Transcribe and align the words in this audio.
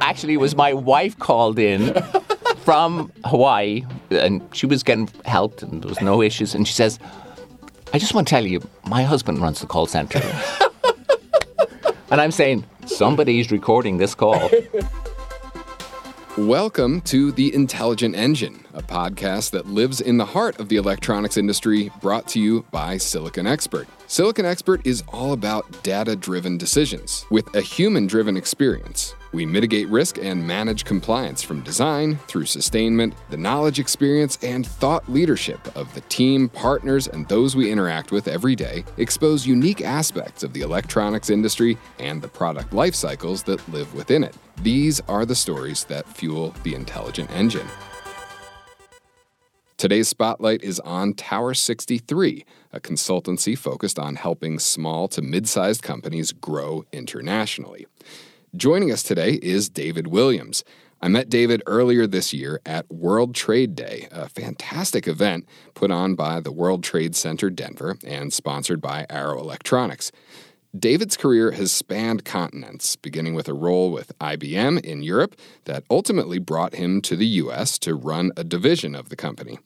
actually, 0.00 0.34
it 0.34 0.38
was 0.38 0.56
my 0.56 0.72
wife 0.72 1.18
called 1.18 1.58
in 1.58 1.94
from 2.64 3.12
Hawaii, 3.24 3.84
and 4.10 4.42
she 4.52 4.66
was 4.66 4.82
getting 4.82 5.08
helped, 5.24 5.62
and 5.62 5.82
there 5.82 5.88
was 5.88 6.00
no 6.00 6.22
issues. 6.22 6.54
And 6.54 6.66
she 6.66 6.74
says, 6.74 6.98
"I 7.92 7.98
just 7.98 8.14
want 8.14 8.26
to 8.28 8.30
tell 8.30 8.46
you, 8.46 8.66
my 8.86 9.02
husband 9.02 9.38
runs 9.38 9.60
the 9.60 9.66
call 9.66 9.86
center." 9.86 10.20
and 12.10 12.20
I'm 12.20 12.30
saying, 12.30 12.64
somebody's 12.86 13.50
recording 13.50 13.98
this 13.98 14.14
call. 14.14 14.50
Welcome 16.36 17.00
to 17.02 17.32
The 17.32 17.52
Intelligent 17.52 18.14
Engine, 18.14 18.64
a 18.72 18.80
podcast 18.80 19.50
that 19.50 19.66
lives 19.66 20.00
in 20.00 20.18
the 20.18 20.24
heart 20.24 20.60
of 20.60 20.68
the 20.68 20.76
electronics 20.76 21.36
industry, 21.36 21.90
brought 22.00 22.28
to 22.28 22.40
you 22.40 22.64
by 22.70 22.96
Silicon 22.96 23.46
Expert. 23.46 23.88
Silicon 24.06 24.46
Expert 24.46 24.86
is 24.86 25.02
all 25.08 25.32
about 25.32 25.82
data 25.82 26.14
driven 26.14 26.56
decisions 26.56 27.26
with 27.30 27.52
a 27.56 27.60
human 27.60 28.06
driven 28.06 28.36
experience. 28.36 29.14
We 29.32 29.44
mitigate 29.44 29.88
risk 29.88 30.18
and 30.18 30.46
manage 30.46 30.84
compliance 30.84 31.42
from 31.42 31.60
design 31.60 32.16
through 32.28 32.46
sustainment, 32.46 33.14
the 33.28 33.36
knowledge 33.36 33.78
experience, 33.78 34.38
and 34.42 34.66
thought 34.66 35.08
leadership 35.10 35.60
of 35.76 35.92
the 35.94 36.00
team, 36.02 36.48
partners, 36.48 37.08
and 37.08 37.28
those 37.28 37.54
we 37.54 37.70
interact 37.70 38.10
with 38.10 38.26
every 38.26 38.56
day 38.56 38.84
expose 38.96 39.46
unique 39.46 39.82
aspects 39.82 40.42
of 40.42 40.54
the 40.54 40.62
electronics 40.62 41.28
industry 41.28 41.76
and 41.98 42.22
the 42.22 42.28
product 42.28 42.72
life 42.72 42.94
cycles 42.94 43.42
that 43.42 43.66
live 43.68 43.92
within 43.94 44.24
it. 44.24 44.34
These 44.62 45.00
are 45.08 45.26
the 45.26 45.34
stories 45.34 45.84
that 45.84 46.08
fuel 46.08 46.54
the 46.62 46.74
intelligent 46.74 47.30
engine. 47.30 47.66
Today's 49.76 50.08
spotlight 50.08 50.64
is 50.64 50.80
on 50.80 51.14
Tower 51.14 51.54
63, 51.54 52.44
a 52.72 52.80
consultancy 52.80 53.56
focused 53.56 53.96
on 53.96 54.16
helping 54.16 54.58
small 54.58 55.06
to 55.06 55.22
mid 55.22 55.48
sized 55.48 55.82
companies 55.82 56.32
grow 56.32 56.84
internationally. 56.92 57.86
Joining 58.56 58.90
us 58.90 59.02
today 59.02 59.34
is 59.42 59.68
David 59.68 60.06
Williams. 60.06 60.64
I 61.02 61.08
met 61.08 61.28
David 61.28 61.62
earlier 61.66 62.06
this 62.06 62.32
year 62.32 62.62
at 62.64 62.90
World 62.90 63.34
Trade 63.34 63.74
Day, 63.74 64.08
a 64.10 64.26
fantastic 64.26 65.06
event 65.06 65.46
put 65.74 65.90
on 65.90 66.14
by 66.14 66.40
the 66.40 66.50
World 66.50 66.82
Trade 66.82 67.14
Center 67.14 67.50
Denver 67.50 67.98
and 68.06 68.32
sponsored 68.32 68.80
by 68.80 69.04
Arrow 69.10 69.38
Electronics. 69.38 70.10
David's 70.76 71.16
career 71.16 71.52
has 71.52 71.72
spanned 71.72 72.24
continents, 72.24 72.96
beginning 72.96 73.34
with 73.34 73.48
a 73.48 73.54
role 73.54 73.92
with 73.92 74.18
IBM 74.18 74.82
in 74.82 75.02
Europe 75.02 75.36
that 75.64 75.84
ultimately 75.90 76.38
brought 76.38 76.74
him 76.74 77.02
to 77.02 77.16
the 77.16 77.26
US 77.26 77.78
to 77.80 77.94
run 77.94 78.32
a 78.34 78.44
division 78.44 78.94
of 78.94 79.10
the 79.10 79.16
company. 79.16 79.58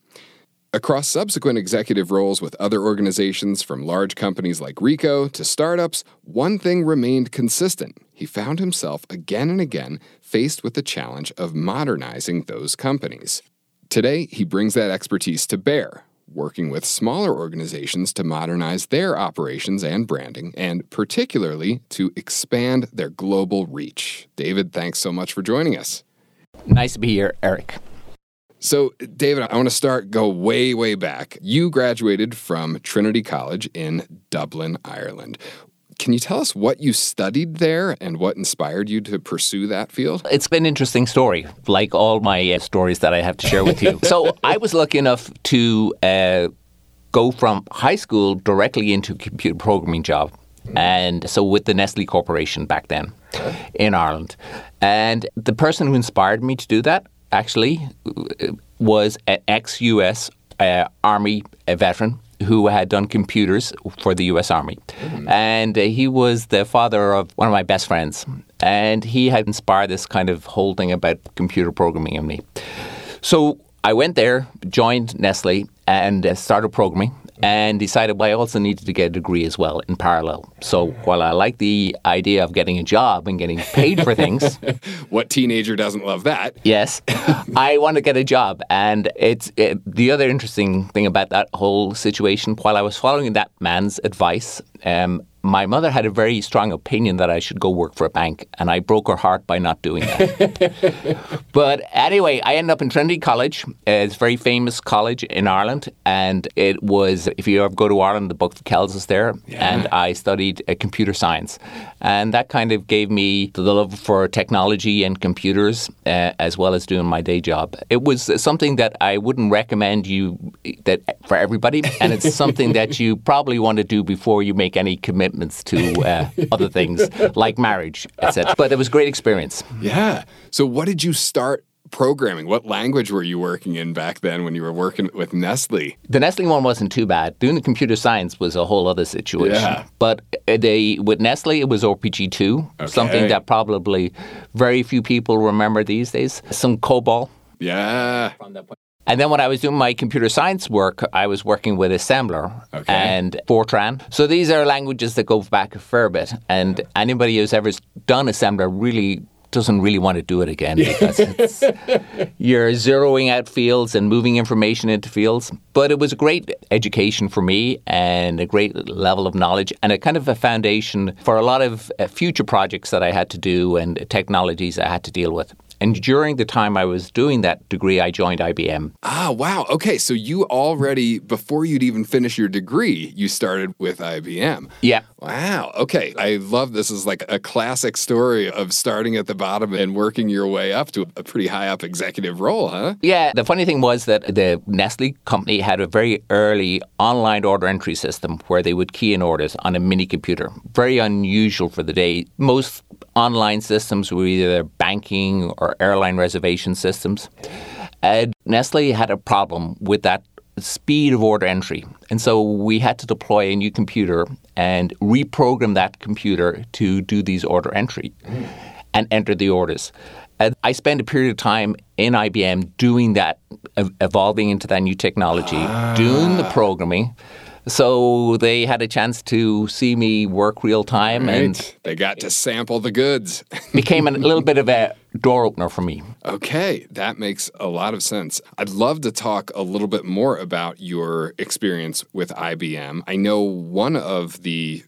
Across 0.74 1.08
subsequent 1.08 1.58
executive 1.58 2.10
roles 2.10 2.40
with 2.40 2.56
other 2.58 2.80
organizations, 2.80 3.62
from 3.62 3.84
large 3.84 4.14
companies 4.14 4.58
like 4.58 4.76
Ricoh 4.76 5.30
to 5.32 5.44
startups, 5.44 6.02
one 6.22 6.58
thing 6.58 6.82
remained 6.82 7.30
consistent. 7.30 7.98
He 8.22 8.26
found 8.26 8.60
himself 8.60 9.04
again 9.10 9.50
and 9.50 9.60
again 9.60 9.98
faced 10.20 10.62
with 10.62 10.74
the 10.74 10.80
challenge 10.80 11.32
of 11.36 11.56
modernizing 11.56 12.44
those 12.44 12.76
companies. 12.76 13.42
Today, 13.88 14.26
he 14.26 14.44
brings 14.44 14.74
that 14.74 14.92
expertise 14.92 15.44
to 15.48 15.58
bear, 15.58 16.04
working 16.32 16.70
with 16.70 16.84
smaller 16.84 17.34
organizations 17.34 18.12
to 18.12 18.22
modernize 18.22 18.86
their 18.86 19.18
operations 19.18 19.82
and 19.82 20.06
branding, 20.06 20.54
and 20.56 20.88
particularly 20.88 21.80
to 21.88 22.12
expand 22.14 22.84
their 22.92 23.10
global 23.10 23.66
reach. 23.66 24.28
David, 24.36 24.72
thanks 24.72 25.00
so 25.00 25.10
much 25.10 25.32
for 25.32 25.42
joining 25.42 25.76
us. 25.76 26.04
Nice 26.64 26.92
to 26.92 27.00
be 27.00 27.08
here, 27.08 27.34
Eric. 27.42 27.74
So, 28.60 28.92
David, 29.16 29.48
I 29.50 29.56
want 29.56 29.66
to 29.66 29.74
start 29.74 30.12
go 30.12 30.28
way, 30.28 30.74
way 30.74 30.94
back. 30.94 31.38
You 31.42 31.70
graduated 31.70 32.36
from 32.36 32.78
Trinity 32.84 33.24
College 33.24 33.68
in 33.74 34.06
Dublin, 34.30 34.78
Ireland. 34.84 35.38
Can 35.98 36.12
you 36.12 36.18
tell 36.18 36.40
us 36.40 36.54
what 36.54 36.80
you 36.80 36.92
studied 36.92 37.56
there 37.56 37.96
and 38.00 38.18
what 38.18 38.36
inspired 38.36 38.88
you 38.88 39.00
to 39.02 39.18
pursue 39.18 39.66
that 39.68 39.92
field? 39.92 40.26
It's 40.30 40.48
been 40.48 40.64
an 40.64 40.66
interesting 40.66 41.06
story, 41.06 41.46
like 41.66 41.94
all 41.94 42.20
my 42.20 42.52
uh, 42.52 42.58
stories 42.58 43.00
that 43.00 43.14
I 43.14 43.22
have 43.22 43.36
to 43.38 43.46
share 43.46 43.64
with 43.64 43.82
you. 43.82 43.98
so, 44.04 44.36
I 44.42 44.56
was 44.56 44.74
lucky 44.74 44.98
enough 44.98 45.30
to 45.44 45.94
uh, 46.02 46.48
go 47.12 47.30
from 47.30 47.64
high 47.70 47.96
school 47.96 48.34
directly 48.34 48.92
into 48.92 49.12
a 49.12 49.16
computer 49.16 49.56
programming 49.56 50.02
job. 50.02 50.32
And 50.76 51.28
so, 51.28 51.42
with 51.42 51.64
the 51.64 51.74
Nestle 51.74 52.06
Corporation 52.06 52.66
back 52.66 52.88
then 52.88 53.12
in 53.74 53.94
Ireland. 53.94 54.36
And 54.80 55.28
the 55.36 55.52
person 55.52 55.86
who 55.86 55.94
inspired 55.94 56.42
me 56.42 56.56
to 56.56 56.66
do 56.66 56.82
that 56.82 57.06
actually 57.32 57.80
was 58.78 59.16
an 59.26 59.38
ex-US 59.48 60.30
uh, 60.60 60.88
Army 61.02 61.42
veteran 61.66 62.18
who 62.42 62.68
had 62.68 62.88
done 62.88 63.06
computers 63.06 63.72
for 63.98 64.14
the 64.14 64.24
U.S. 64.26 64.50
Army. 64.50 64.78
Mm. 65.00 65.30
And 65.30 65.78
uh, 65.78 65.82
he 65.82 66.08
was 66.08 66.46
the 66.46 66.64
father 66.64 67.14
of 67.14 67.30
one 67.36 67.48
of 67.48 67.52
my 67.52 67.62
best 67.62 67.86
friends. 67.86 68.26
And 68.60 69.04
he 69.04 69.28
had 69.28 69.46
inspired 69.46 69.90
this 69.90 70.06
kind 70.06 70.30
of 70.30 70.44
whole 70.44 70.74
thing 70.74 70.92
about 70.92 71.18
computer 71.34 71.72
programming 71.72 72.14
in 72.14 72.26
me. 72.26 72.40
So 73.20 73.58
I 73.84 73.92
went 73.92 74.16
there, 74.16 74.46
joined 74.68 75.18
Nestle, 75.18 75.68
and 75.86 76.26
uh, 76.26 76.34
started 76.34 76.70
programming 76.70 77.12
and 77.42 77.78
decided 77.78 78.18
well, 78.18 78.30
I 78.30 78.32
also 78.32 78.58
needed 78.58 78.86
to 78.86 78.92
get 78.92 79.06
a 79.06 79.10
degree 79.10 79.44
as 79.44 79.58
well 79.58 79.80
in 79.88 79.96
parallel. 79.96 80.52
So 80.60 80.88
while 81.04 81.22
I 81.22 81.30
like 81.30 81.58
the 81.58 81.96
idea 82.04 82.44
of 82.44 82.52
getting 82.52 82.78
a 82.78 82.82
job 82.82 83.28
and 83.28 83.38
getting 83.38 83.58
paid 83.58 84.02
for 84.02 84.14
things, 84.14 84.56
what 85.10 85.30
teenager 85.30 85.76
doesn't 85.76 86.04
love 86.04 86.24
that? 86.24 86.56
Yes, 86.64 87.02
I 87.56 87.78
want 87.78 87.96
to 87.96 88.00
get 88.00 88.16
a 88.16 88.24
job, 88.24 88.62
and 88.70 89.10
it's 89.16 89.52
it, 89.56 89.80
the 89.86 90.10
other 90.10 90.28
interesting 90.28 90.88
thing 90.88 91.06
about 91.06 91.30
that 91.30 91.48
whole 91.54 91.94
situation. 91.94 92.54
While 92.56 92.76
I 92.76 92.82
was 92.82 92.96
following 92.96 93.32
that 93.34 93.50
man's 93.60 94.00
advice, 94.04 94.60
um, 94.84 95.26
my 95.42 95.66
mother 95.66 95.90
had 95.90 96.06
a 96.06 96.10
very 96.10 96.40
strong 96.40 96.72
opinion 96.72 97.16
that 97.16 97.28
I 97.28 97.40
should 97.40 97.58
go 97.58 97.70
work 97.70 97.94
for 97.94 98.04
a 98.04 98.10
bank, 98.10 98.46
and 98.58 98.70
I 98.70 98.78
broke 98.78 99.08
her 99.08 99.16
heart 99.16 99.46
by 99.46 99.58
not 99.58 99.82
doing 99.82 100.04
that. 100.04 101.42
but 101.52 101.82
anyway, 101.92 102.40
I 102.40 102.54
ended 102.54 102.70
up 102.70 102.80
in 102.80 102.88
Trinity 102.88 103.18
College. 103.18 103.64
It's 103.86 104.14
a 104.14 104.18
very 104.18 104.36
famous 104.36 104.80
college 104.80 105.24
in 105.24 105.48
Ireland, 105.48 105.88
and 106.04 106.46
it 106.54 106.82
was, 106.82 107.28
if 107.36 107.48
you 107.48 107.64
ever 107.64 107.74
go 107.74 107.88
to 107.88 108.00
Ireland, 108.00 108.30
the 108.30 108.34
Book 108.34 108.54
of 108.54 108.64
Kells 108.64 108.94
is 108.94 109.06
there, 109.06 109.34
yeah. 109.46 109.74
and 109.74 109.88
I 109.88 110.12
studied 110.12 110.62
uh, 110.68 110.74
computer 110.78 111.12
science. 111.12 111.58
And 112.00 112.32
that 112.34 112.48
kind 112.48 112.72
of 112.72 112.86
gave 112.86 113.10
me 113.10 113.50
the 113.54 113.62
love 113.62 113.98
for 113.98 114.28
technology 114.28 115.02
and 115.02 115.20
computers, 115.20 115.90
uh, 116.06 116.32
as 116.38 116.56
well 116.56 116.74
as 116.74 116.86
doing 116.86 117.06
my 117.06 117.20
day 117.20 117.40
job. 117.40 117.76
It 117.90 118.02
was 118.02 118.30
something 118.40 118.76
that 118.76 118.96
I 119.00 119.18
wouldn't 119.18 119.50
recommend 119.50 120.06
you 120.06 120.52
that 120.84 121.00
for 121.26 121.36
everybody, 121.36 121.82
and 122.00 122.12
it's 122.12 122.32
something 122.32 122.74
that 122.74 123.00
you 123.00 123.16
probably 123.16 123.58
want 123.58 123.78
to 123.78 123.84
do 123.84 124.04
before 124.04 124.42
you 124.44 124.54
make 124.54 124.71
any 124.76 124.96
commitments 124.96 125.62
to 125.64 125.94
uh, 126.02 126.30
other 126.52 126.68
things 126.68 127.08
like 127.36 127.58
marriage, 127.58 128.06
etc. 128.20 128.54
But 128.56 128.72
it 128.72 128.76
was 128.76 128.88
a 128.88 128.90
great 128.90 129.08
experience. 129.08 129.62
Yeah. 129.80 130.24
So, 130.50 130.66
what 130.66 130.86
did 130.86 131.02
you 131.04 131.12
start 131.12 131.64
programming? 131.92 132.46
What 132.46 132.66
language 132.66 133.12
were 133.12 133.22
you 133.22 133.38
working 133.38 133.76
in 133.76 133.92
back 133.92 134.20
then 134.20 134.44
when 134.44 134.56
you 134.56 134.62
were 134.62 134.72
working 134.72 135.08
with 135.14 135.32
Nestle? 135.32 135.96
The 136.08 136.18
Nestle 136.18 136.46
one 136.46 136.64
wasn't 136.64 136.90
too 136.90 137.06
bad. 137.06 137.38
Doing 137.38 137.54
the 137.54 137.60
computer 137.60 137.94
science 137.94 138.40
was 138.40 138.56
a 138.56 138.64
whole 138.64 138.88
other 138.88 139.04
situation. 139.04 139.62
Yeah. 139.62 139.86
But 140.00 140.22
uh, 140.48 140.56
they 140.56 140.98
with 140.98 141.20
Nestle 141.20 141.60
it 141.60 141.68
was 141.68 141.84
RPG2, 141.84 142.80
okay. 142.80 142.86
something 142.90 143.28
that 143.28 143.46
probably 143.46 144.12
very 144.54 144.82
few 144.82 145.02
people 145.02 145.38
remember 145.38 145.84
these 145.84 146.10
days. 146.10 146.42
Some 146.50 146.78
COBOL. 146.78 147.28
Yeah. 147.60 148.32
And 149.06 149.20
then 149.20 149.30
when 149.30 149.40
I 149.40 149.48
was 149.48 149.60
doing 149.60 149.76
my 149.76 149.94
computer 149.94 150.28
science 150.28 150.70
work, 150.70 151.02
I 151.12 151.26
was 151.26 151.44
working 151.44 151.76
with 151.76 151.90
assembler 151.90 152.64
okay. 152.72 152.92
and 152.92 153.40
Fortran. 153.48 154.00
So 154.12 154.26
these 154.26 154.50
are 154.50 154.64
languages 154.64 155.16
that 155.16 155.24
go 155.24 155.42
back 155.42 155.74
a 155.74 155.78
fair 155.78 156.08
bit. 156.08 156.32
And 156.48 156.80
anybody 156.94 157.36
who's 157.38 157.52
ever 157.52 157.70
done 158.06 158.26
assembler 158.26 158.68
really 158.70 159.22
doesn't 159.52 159.82
really 159.82 159.98
want 159.98 160.16
to 160.16 160.22
do 160.22 160.40
it 160.40 160.48
again 160.48 160.76
because 160.78 161.62
you're 162.38 162.72
zeroing 162.72 163.30
out 163.30 163.48
fields 163.48 163.94
and 163.94 164.08
moving 164.08 164.36
information 164.36 164.88
into 164.88 165.08
fields. 165.08 165.52
But 165.74 165.92
it 165.92 165.98
was 165.98 166.12
a 166.12 166.16
great 166.16 166.50
education 166.70 167.28
for 167.28 167.42
me 167.42 167.78
and 167.86 168.40
a 168.40 168.46
great 168.46 168.88
level 168.88 169.26
of 169.26 169.34
knowledge 169.34 169.72
and 169.82 169.92
a 169.92 169.98
kind 169.98 170.16
of 170.16 170.26
a 170.26 170.34
foundation 170.34 171.14
for 171.22 171.36
a 171.36 171.42
lot 171.42 171.62
of 171.62 171.92
uh, 171.98 172.08
future 172.08 172.44
projects 172.44 172.90
that 172.90 173.02
I 173.02 173.12
had 173.12 173.30
to 173.30 173.38
do 173.38 173.76
and 173.76 174.04
technologies 174.08 174.78
I 174.78 174.88
had 174.88 175.04
to 175.04 175.10
deal 175.12 175.32
with. 175.32 175.54
And 175.82 176.00
during 176.00 176.36
the 176.36 176.44
time 176.44 176.76
I 176.76 176.84
was 176.84 177.10
doing 177.10 177.40
that 177.40 177.68
degree, 177.68 178.00
I 178.00 178.12
joined 178.12 178.38
IBM. 178.38 178.92
Ah, 179.02 179.32
wow. 179.32 179.66
Okay. 179.68 179.98
So 179.98 180.14
you 180.14 180.44
already, 180.44 181.18
before 181.18 181.64
you'd 181.64 181.82
even 181.82 182.04
finish 182.04 182.38
your 182.38 182.46
degree, 182.46 183.12
you 183.16 183.26
started 183.26 183.74
with 183.80 183.98
IBM. 183.98 184.70
Yeah. 184.82 185.00
Wow. 185.18 185.72
Okay. 185.74 186.14
I 186.16 186.36
love 186.36 186.72
this 186.72 186.88
is 186.88 187.04
like 187.04 187.24
a 187.28 187.40
classic 187.40 187.96
story 187.96 188.48
of 188.48 188.72
starting 188.72 189.16
at 189.16 189.26
the 189.26 189.34
bottom 189.34 189.74
and 189.74 189.96
working 189.96 190.28
your 190.28 190.46
way 190.46 190.72
up 190.72 190.92
to 190.92 191.04
a 191.16 191.24
pretty 191.24 191.48
high 191.48 191.66
up 191.66 191.82
executive 191.82 192.38
role, 192.40 192.68
huh? 192.68 192.94
Yeah. 193.02 193.32
The 193.34 193.44
funny 193.44 193.64
thing 193.64 193.80
was 193.80 194.04
that 194.04 194.22
the 194.32 194.62
Nestle 194.68 195.16
company 195.24 195.58
had 195.58 195.80
a 195.80 195.88
very 195.88 196.22
early 196.30 196.80
online 197.00 197.44
order 197.44 197.66
entry 197.66 197.96
system 197.96 198.38
where 198.46 198.62
they 198.62 198.72
would 198.72 198.92
key 198.92 199.14
in 199.14 199.20
orders 199.20 199.56
on 199.60 199.74
a 199.74 199.80
mini 199.80 200.06
computer. 200.06 200.48
Very 200.74 200.98
unusual 200.98 201.68
for 201.68 201.82
the 201.82 201.92
day. 201.92 202.26
Most 202.38 202.84
online 203.14 203.60
systems 203.60 204.10
were 204.10 204.24
either 204.24 204.64
banking 204.64 205.52
or 205.58 205.71
airline 205.80 206.16
reservation 206.16 206.74
systems. 206.74 207.28
And 208.02 208.34
Nestle 208.46 208.92
had 208.92 209.10
a 209.10 209.16
problem 209.16 209.76
with 209.80 210.02
that 210.02 210.22
speed 210.58 211.12
of 211.12 211.22
order 211.22 211.46
entry. 211.46 211.84
And 212.10 212.20
so 212.20 212.42
we 212.42 212.78
had 212.78 212.98
to 212.98 213.06
deploy 213.06 213.46
a 213.46 213.56
new 213.56 213.70
computer 213.70 214.26
and 214.56 214.92
reprogram 215.00 215.74
that 215.74 215.98
computer 216.00 216.64
to 216.72 217.00
do 217.00 217.22
these 217.22 217.44
order 217.44 217.72
entry. 217.74 218.12
And 218.94 219.08
enter 219.10 219.34
the 219.34 219.48
orders. 219.48 219.90
And 220.38 220.54
I 220.64 220.72
spent 220.72 221.00
a 221.00 221.04
period 221.04 221.30
of 221.30 221.38
time 221.38 221.76
in 221.96 222.12
IBM 222.12 222.76
doing 222.76 223.14
that, 223.14 223.38
evolving 223.76 224.50
into 224.50 224.66
that 224.66 224.80
new 224.80 224.94
technology, 224.94 225.56
ah. 225.56 225.94
doing 225.96 226.36
the 226.36 226.44
programming. 226.50 227.14
So 227.66 228.36
they 228.38 228.66
had 228.66 228.82
a 228.82 228.88
chance 228.88 229.22
to 229.22 229.68
see 229.68 229.94
me 229.94 230.26
work 230.26 230.64
real 230.64 230.82
time, 230.82 231.26
right. 231.26 231.42
and 231.42 231.76
they 231.84 231.94
got 231.94 232.18
to 232.20 232.30
sample 232.30 232.80
the 232.80 232.90
goods. 232.90 233.44
became 233.72 234.08
a 234.08 234.10
little 234.10 234.42
bit 234.42 234.58
of 234.58 234.68
a 234.68 234.94
door 235.18 235.44
opener 235.44 235.68
for 235.68 235.82
me. 235.82 236.02
Okay, 236.24 236.86
that 236.90 237.18
makes 237.18 237.50
a 237.60 237.68
lot 237.68 237.94
of 237.94 238.02
sense. 238.02 238.40
I'd 238.58 238.70
love 238.70 239.02
to 239.02 239.12
talk 239.12 239.50
a 239.54 239.62
little 239.62 239.88
bit 239.88 240.04
more 240.04 240.36
about 240.36 240.80
your 240.80 241.34
experience 241.38 242.04
with 242.12 242.30
IBM. 242.30 243.02
I 243.06 243.16
know 243.16 243.40
one 243.40 243.96
of 243.96 244.42
the 244.42 244.82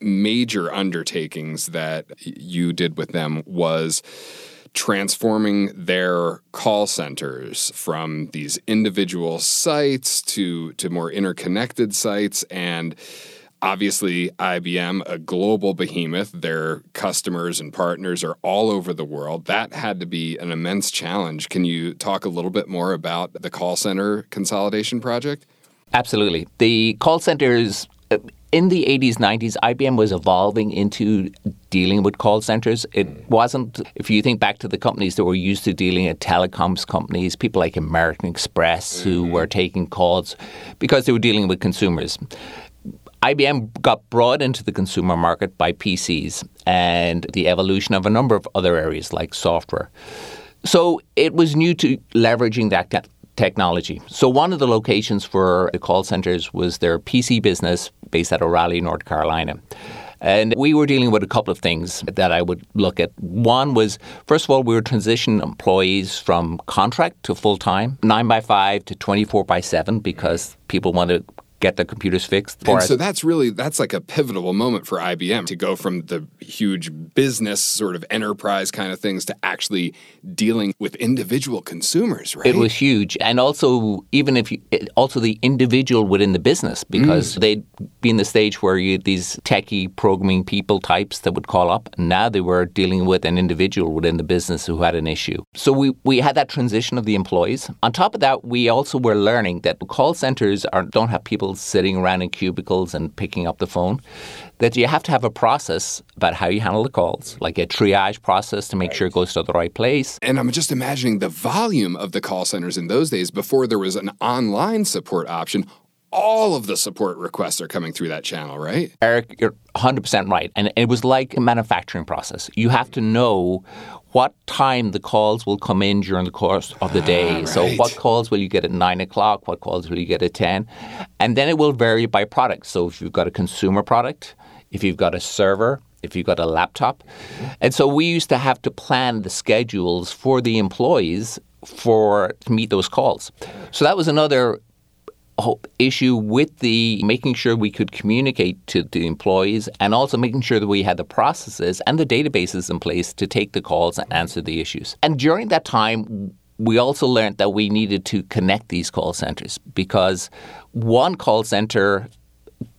major 0.00 0.72
undertakings 0.72 1.66
that 1.68 2.06
you 2.18 2.72
did 2.72 2.98
with 2.98 3.12
them 3.12 3.42
was 3.46 4.02
transforming 4.76 5.72
their 5.74 6.42
call 6.52 6.86
centers 6.86 7.72
from 7.74 8.28
these 8.32 8.58
individual 8.66 9.38
sites 9.38 10.20
to 10.20 10.72
to 10.74 10.90
more 10.90 11.10
interconnected 11.10 11.96
sites. 11.96 12.44
And 12.44 12.94
obviously 13.62 14.30
IBM 14.38 15.02
a 15.06 15.18
global 15.18 15.72
behemoth 15.72 16.30
their 16.30 16.82
customers 16.92 17.58
and 17.58 17.72
partners 17.72 18.22
are 18.22 18.36
all 18.42 18.70
over 18.70 18.92
the 18.92 19.04
world. 19.04 19.46
That 19.46 19.72
had 19.72 19.98
to 20.00 20.06
be 20.06 20.36
an 20.36 20.52
immense 20.52 20.90
challenge. 20.90 21.48
Can 21.48 21.64
you 21.64 21.94
talk 21.94 22.26
a 22.26 22.28
little 22.28 22.50
bit 22.50 22.68
more 22.68 22.92
about 22.92 23.32
the 23.32 23.50
call 23.50 23.76
center 23.76 24.22
consolidation 24.24 25.00
project? 25.00 25.46
Absolutely. 25.94 26.46
The 26.58 26.98
call 27.00 27.18
centers 27.18 27.88
in 28.56 28.70
the 28.70 28.86
80s, 28.86 29.16
90s, 29.16 29.54
IBM 29.62 29.98
was 29.98 30.12
evolving 30.12 30.70
into 30.70 31.30
dealing 31.68 32.02
with 32.02 32.16
call 32.16 32.40
centers. 32.40 32.86
It 32.94 33.06
wasn't, 33.28 33.82
if 33.96 34.08
you 34.08 34.22
think 34.22 34.40
back 34.40 34.56
to 34.60 34.68
the 34.68 34.78
companies 34.78 35.16
that 35.16 35.24
were 35.24 35.34
used 35.34 35.62
to 35.64 35.74
dealing 35.74 36.06
at 36.06 36.20
telecoms 36.20 36.86
companies, 36.86 37.36
people 37.36 37.60
like 37.60 37.76
American 37.76 38.30
Express 38.30 38.98
who 38.98 39.24
mm-hmm. 39.24 39.32
were 39.32 39.46
taking 39.46 39.86
calls 39.86 40.36
because 40.78 41.04
they 41.04 41.12
were 41.12 41.18
dealing 41.18 41.48
with 41.48 41.60
consumers. 41.60 42.18
IBM 43.22 43.82
got 43.82 44.08
brought 44.08 44.40
into 44.40 44.64
the 44.64 44.72
consumer 44.72 45.18
market 45.18 45.58
by 45.58 45.72
PCs 45.72 46.48
and 46.64 47.26
the 47.34 47.48
evolution 47.48 47.94
of 47.94 48.06
a 48.06 48.10
number 48.10 48.34
of 48.34 48.48
other 48.54 48.78
areas 48.78 49.12
like 49.12 49.34
software. 49.34 49.90
So 50.64 50.98
it 51.14 51.34
was 51.34 51.54
new 51.54 51.74
to 51.74 51.98
leveraging 52.14 52.70
that 52.70 52.88
technology. 53.36 54.00
So 54.08 54.28
one 54.28 54.52
of 54.52 54.58
the 54.58 54.66
locations 54.66 55.24
for 55.24 55.70
the 55.72 55.78
call 55.78 56.04
centers 56.04 56.52
was 56.52 56.78
their 56.78 56.98
PC 56.98 57.40
business 57.40 57.90
based 58.10 58.32
out 58.32 58.42
of 58.42 58.50
Raleigh, 58.50 58.80
North 58.80 59.04
Carolina. 59.04 59.58
And 60.20 60.54
we 60.56 60.72
were 60.72 60.86
dealing 60.86 61.10
with 61.10 61.22
a 61.22 61.26
couple 61.26 61.52
of 61.52 61.58
things 61.58 62.02
that 62.10 62.32
I 62.32 62.40
would 62.40 62.66
look 62.74 62.98
at. 62.98 63.10
One 63.20 63.74
was, 63.74 63.98
first 64.26 64.46
of 64.46 64.50
all, 64.50 64.62
we 64.62 64.74
were 64.74 64.82
transitioning 64.82 65.42
employees 65.42 66.18
from 66.18 66.58
contract 66.66 67.22
to 67.24 67.34
full 67.34 67.58
time, 67.58 67.98
9 68.02 68.26
by 68.26 68.40
5 68.40 68.84
to 68.86 68.94
24 68.94 69.44
by 69.44 69.60
7, 69.60 70.00
because 70.00 70.56
people 70.68 70.94
wanted 70.94 71.24
get 71.60 71.76
the 71.76 71.84
computers 71.84 72.24
fixed. 72.24 72.66
and 72.68 72.82
so 72.82 72.96
that's 72.96 73.24
really 73.24 73.50
that's 73.50 73.78
like 73.78 73.92
a 73.92 74.00
pivotal 74.00 74.52
moment 74.52 74.86
for 74.86 74.98
IBM 74.98 75.46
to 75.46 75.56
go 75.56 75.76
from 75.76 76.02
the 76.02 76.26
huge 76.40 76.90
business 77.14 77.60
sort 77.60 77.96
of 77.96 78.04
enterprise 78.10 78.70
kind 78.70 78.92
of 78.92 79.00
things 79.00 79.24
to 79.24 79.36
actually 79.42 79.94
dealing 80.34 80.74
with 80.78 80.94
individual 80.96 81.62
consumers. 81.62 82.36
Right? 82.36 82.46
It 82.46 82.56
was 82.56 82.74
huge, 82.74 83.16
and 83.20 83.40
also 83.40 84.04
even 84.12 84.36
if 84.36 84.52
you, 84.52 84.60
also 84.96 85.20
the 85.20 85.38
individual 85.42 86.06
within 86.06 86.32
the 86.32 86.38
business 86.38 86.84
because 86.84 87.36
mm. 87.36 87.40
they'd 87.40 87.64
be 88.00 88.10
in 88.10 88.16
the 88.16 88.24
stage 88.24 88.62
where 88.62 88.78
you 88.78 88.92
had 88.92 89.04
these 89.04 89.36
techie 89.44 89.94
programming 89.96 90.44
people 90.44 90.80
types 90.80 91.20
that 91.20 91.32
would 91.32 91.46
call 91.46 91.70
up. 91.70 91.88
And 91.96 92.08
now 92.08 92.28
they 92.28 92.40
were 92.40 92.66
dealing 92.66 93.06
with 93.06 93.24
an 93.24 93.38
individual 93.38 93.92
within 93.92 94.16
the 94.16 94.22
business 94.22 94.66
who 94.66 94.82
had 94.82 94.94
an 94.94 95.06
issue. 95.06 95.42
So 95.54 95.72
we 95.72 95.92
we 96.04 96.18
had 96.20 96.34
that 96.34 96.48
transition 96.48 96.98
of 96.98 97.04
the 97.04 97.14
employees. 97.14 97.70
On 97.82 97.92
top 97.92 98.14
of 98.14 98.20
that, 98.20 98.44
we 98.44 98.68
also 98.68 98.98
were 98.98 99.14
learning 99.14 99.60
that 99.60 99.78
call 99.88 100.14
centers 100.14 100.64
are 100.66 100.82
don't 100.82 101.08
have 101.08 101.24
people 101.24 101.45
sitting 101.54 101.96
around 101.96 102.22
in 102.22 102.30
cubicles 102.30 102.94
and 102.94 103.14
picking 103.14 103.46
up 103.46 103.58
the 103.58 103.66
phone, 103.66 104.00
that 104.58 104.76
you 104.76 104.86
have 104.86 105.02
to 105.04 105.10
have 105.10 105.24
a 105.24 105.30
process 105.30 106.02
about 106.16 106.34
how 106.34 106.48
you 106.48 106.60
handle 106.60 106.82
the 106.82 106.90
calls, 106.90 107.36
like 107.40 107.58
a 107.58 107.66
triage 107.66 108.22
process 108.22 108.68
to 108.68 108.76
make 108.76 108.90
right. 108.90 108.96
sure 108.96 109.06
it 109.06 109.12
goes 109.12 109.32
to 109.34 109.42
the 109.42 109.52
right 109.52 109.74
place. 109.74 110.18
And 110.22 110.38
I'm 110.38 110.50
just 110.50 110.72
imagining 110.72 111.18
the 111.18 111.28
volume 111.28 111.96
of 111.96 112.12
the 112.12 112.20
call 112.20 112.44
centers 112.44 112.76
in 112.76 112.88
those 112.88 113.10
days 113.10 113.30
before 113.30 113.66
there 113.66 113.78
was 113.78 113.96
an 113.96 114.10
online 114.20 114.84
support 114.84 115.28
option 115.28 115.66
all 116.12 116.54
of 116.54 116.66
the 116.66 116.76
support 116.76 117.18
requests 117.18 117.60
are 117.60 117.68
coming 117.68 117.92
through 117.92 118.08
that 118.08 118.24
channel, 118.24 118.58
right? 118.58 118.90
Eric, 119.02 119.36
you're 119.38 119.54
100% 119.74 120.30
right. 120.30 120.50
And 120.56 120.72
it 120.76 120.88
was 120.88 121.04
like 121.04 121.36
a 121.36 121.40
manufacturing 121.40 122.04
process. 122.04 122.48
You 122.54 122.70
have 122.70 122.90
to 122.92 123.00
know 123.00 123.64
what 124.12 124.34
time 124.46 124.92
the 124.92 125.00
calls 125.00 125.44
will 125.46 125.58
come 125.58 125.82
in 125.82 126.00
during 126.00 126.24
the 126.24 126.30
course 126.30 126.74
of 126.80 126.92
the 126.92 127.02
day. 127.02 127.30
Ah, 127.30 127.34
right. 127.34 127.48
So, 127.48 127.68
what 127.76 127.94
calls 127.96 128.30
will 128.30 128.38
you 128.38 128.48
get 128.48 128.64
at 128.64 128.70
9 128.70 129.00
o'clock? 129.00 129.46
What 129.48 129.60
calls 129.60 129.90
will 129.90 129.98
you 129.98 130.06
get 130.06 130.22
at 130.22 130.34
10? 130.34 130.66
And 131.20 131.36
then 131.36 131.48
it 131.48 131.58
will 131.58 131.72
vary 131.72 132.06
by 132.06 132.24
product. 132.24 132.66
So, 132.66 132.88
if 132.88 133.00
you've 133.00 133.12
got 133.12 133.26
a 133.26 133.30
consumer 133.30 133.82
product, 133.82 134.34
if 134.70 134.82
you've 134.82 134.96
got 134.96 135.14
a 135.14 135.20
server, 135.20 135.80
if 136.02 136.16
you've 136.16 136.26
got 136.26 136.38
a 136.38 136.46
laptop. 136.46 137.04
And 137.60 137.74
so 137.74 137.86
we 137.86 138.06
used 138.06 138.28
to 138.30 138.38
have 138.38 138.62
to 138.62 138.70
plan 138.70 139.22
the 139.22 139.30
schedules 139.30 140.12
for 140.12 140.40
the 140.40 140.58
employees 140.58 141.38
for 141.64 142.32
to 142.40 142.52
meet 142.52 142.70
those 142.70 142.88
calls. 142.88 143.32
So 143.72 143.84
that 143.84 143.96
was 143.96 144.08
another 144.08 144.60
issue 145.78 146.16
with 146.16 146.58
the 146.58 147.00
making 147.04 147.34
sure 147.34 147.54
we 147.56 147.70
could 147.70 147.92
communicate 147.92 148.64
to 148.68 148.82
the 148.82 149.06
employees 149.06 149.68
and 149.80 149.94
also 149.94 150.16
making 150.16 150.40
sure 150.40 150.58
that 150.58 150.66
we 150.66 150.82
had 150.82 150.96
the 150.96 151.04
processes 151.04 151.82
and 151.86 151.98
the 151.98 152.06
databases 152.06 152.70
in 152.70 152.80
place 152.80 153.12
to 153.12 153.26
take 153.26 153.52
the 153.52 153.60
calls 153.60 153.98
and 153.98 154.10
answer 154.12 154.40
the 154.40 154.60
issues. 154.60 154.96
And 155.02 155.18
during 155.18 155.48
that 155.48 155.64
time, 155.64 156.32
we 156.58 156.78
also 156.78 157.06
learned 157.06 157.36
that 157.36 157.50
we 157.50 157.68
needed 157.68 158.04
to 158.06 158.22
connect 158.24 158.68
these 158.68 158.90
call 158.90 159.12
centers 159.12 159.58
because 159.74 160.30
one 160.72 161.14
call 161.14 161.44
center 161.44 162.08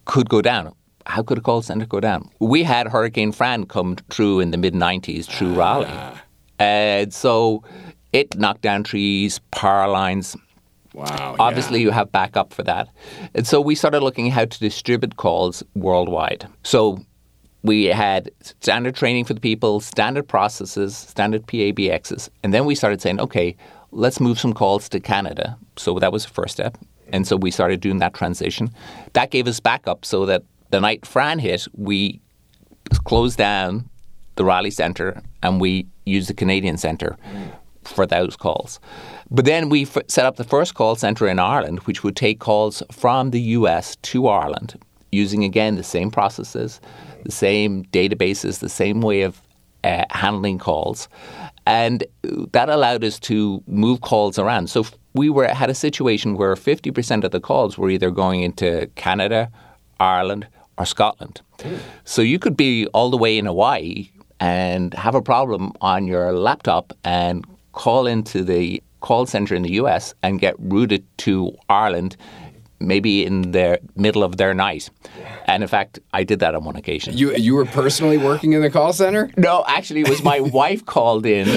could 0.06 0.30
go 0.30 0.42
down. 0.42 0.74
How 1.06 1.22
could 1.22 1.38
a 1.38 1.42
call 1.42 1.62
center 1.62 1.86
go 1.86 2.00
down? 2.00 2.30
We 2.40 2.64
had 2.64 2.88
Hurricane 2.88 3.32
Fran 3.32 3.66
come 3.66 3.98
through 4.10 4.40
in 4.40 4.52
the 4.52 4.58
mid 4.58 4.74
90s 4.74 5.26
through 5.26 5.54
Raleigh. 5.54 5.88
Ah. 5.90 6.22
And 6.60 7.14
so 7.14 7.64
it 8.14 8.36
knocked 8.38 8.62
down 8.62 8.84
trees, 8.84 9.40
power 9.52 9.88
lines, 9.88 10.36
Wow. 10.98 11.36
Obviously, 11.38 11.80
yeah. 11.80 11.86
you 11.86 11.92
have 11.92 12.12
backup 12.12 12.52
for 12.54 12.64
that. 12.64 12.90
And 13.36 13.46
so 13.46 13.62
we 13.62 13.76
started 13.76 14.02
looking 14.02 14.28
at 14.28 14.34
how 14.34 14.46
to 14.46 14.60
distribute 14.60 15.18
calls 15.18 15.62
worldwide. 15.76 16.48
So 16.64 17.06
we 17.62 17.86
had 17.86 18.32
standard 18.42 18.96
training 18.96 19.26
for 19.26 19.36
the 19.36 19.40
people, 19.40 19.80
standard 19.80 20.28
processes, 20.28 20.98
standard 20.98 21.46
PABXs. 21.46 22.30
And 22.42 22.52
then 22.52 22.66
we 22.66 22.74
started 22.74 23.00
saying, 23.00 23.20
okay, 23.20 23.56
let's 23.92 24.20
move 24.20 24.40
some 24.40 24.54
calls 24.54 24.90
to 24.90 25.00
Canada. 25.00 25.56
So 25.76 26.00
that 26.00 26.12
was 26.12 26.26
the 26.26 26.34
first 26.34 26.56
step. 26.56 26.80
And 27.10 27.28
so 27.28 27.38
we 27.38 27.52
started 27.52 27.80
doing 27.80 28.00
that 28.00 28.16
transition. 28.16 28.72
That 29.14 29.30
gave 29.30 29.48
us 29.48 29.60
backup 29.60 30.04
so 30.04 30.26
that 30.26 30.44
the 30.72 30.82
night 30.82 31.06
Fran 31.06 31.38
hit, 31.38 31.68
we 31.74 32.20
closed 33.06 33.38
down 33.38 33.88
the 34.36 34.46
Raleigh 34.46 34.72
Centre 34.72 35.22
and 35.44 35.62
we 35.62 35.86
used 36.06 36.28
the 36.28 36.34
Canadian 36.34 36.78
Centre 36.78 37.18
mm. 37.32 37.52
For 37.88 38.06
those 38.06 38.36
calls. 38.36 38.80
But 39.30 39.46
then 39.46 39.70
we 39.70 39.84
f- 39.84 39.98
set 40.08 40.26
up 40.26 40.36
the 40.36 40.44
first 40.44 40.76
call 40.76 40.96
centre 40.96 41.28
in 41.28 41.40
Ireland, 41.40 41.80
which 41.82 42.04
would 42.04 42.16
take 42.16 42.40
calls 42.40 42.84
from 42.92 43.32
the 43.32 43.42
US 43.42 43.96
to 43.98 44.28
Ireland 44.28 44.80
using, 45.12 45.44
again, 45.44 45.76
the 45.76 45.84
same 45.84 46.12
processes, 46.12 46.80
the 47.24 47.32
same 47.32 47.86
databases, 47.86 48.60
the 48.60 48.70
same 48.70 49.02
way 49.02 49.22
of 49.22 49.42
uh, 49.84 50.06
handling 50.10 50.58
calls. 50.58 51.08
And 51.66 52.04
that 52.52 52.70
allowed 52.70 53.04
us 53.04 53.20
to 53.22 53.64
move 53.68 54.02
calls 54.02 54.40
around. 54.40 54.70
So 54.70 54.86
we 55.14 55.30
were 55.30 55.48
had 55.48 55.70
a 55.70 55.76
situation 55.76 56.38
where 56.38 56.56
50% 56.56 57.24
of 57.24 57.32
the 57.32 57.40
calls 57.40 57.78
were 57.78 57.90
either 57.90 58.12
going 58.12 58.42
into 58.42 58.90
Canada, 58.96 59.52
Ireland, 60.00 60.48
or 60.78 60.86
Scotland. 60.86 61.42
So 62.06 62.22
you 62.22 62.40
could 62.40 62.56
be 62.56 62.88
all 62.88 63.10
the 63.10 63.18
way 63.18 63.38
in 63.38 63.46
Hawaii 63.46 64.10
and 64.40 64.94
have 64.94 65.16
a 65.16 65.22
problem 65.22 65.72
on 65.82 66.08
your 66.08 66.32
laptop 66.34 66.94
and 67.04 67.44
call 67.78 68.08
into 68.08 68.44
the 68.44 68.82
call 69.02 69.28
center 69.28 69.54
in 69.54 69.62
the 69.62 69.74
US 69.74 70.14
and 70.24 70.40
get 70.40 70.56
routed 70.58 71.06
to 71.20 71.56
Ireland 71.70 72.18
maybe 72.80 73.26
in 73.26 73.52
the 73.52 73.80
middle 73.96 74.24
of 74.24 74.38
their 74.38 74.54
night. 74.54 74.90
And 75.46 75.64
in 75.64 75.70
fact, 75.70 76.00
I 76.14 76.24
did 76.24 76.40
that 76.40 76.54
on 76.56 76.64
one 76.64 76.76
occasion. 76.76 77.18
You 77.18 77.36
you 77.36 77.56
were 77.56 77.66
personally 77.66 78.18
working 78.18 78.54
in 78.54 78.62
the 78.62 78.70
call 78.70 78.94
center? 78.94 79.30
No, 79.38 79.64
actually 79.68 80.02
it 80.02 80.10
was 80.10 80.24
my 80.24 80.40
wife 80.62 80.86
called 80.86 81.26
in 81.26 81.48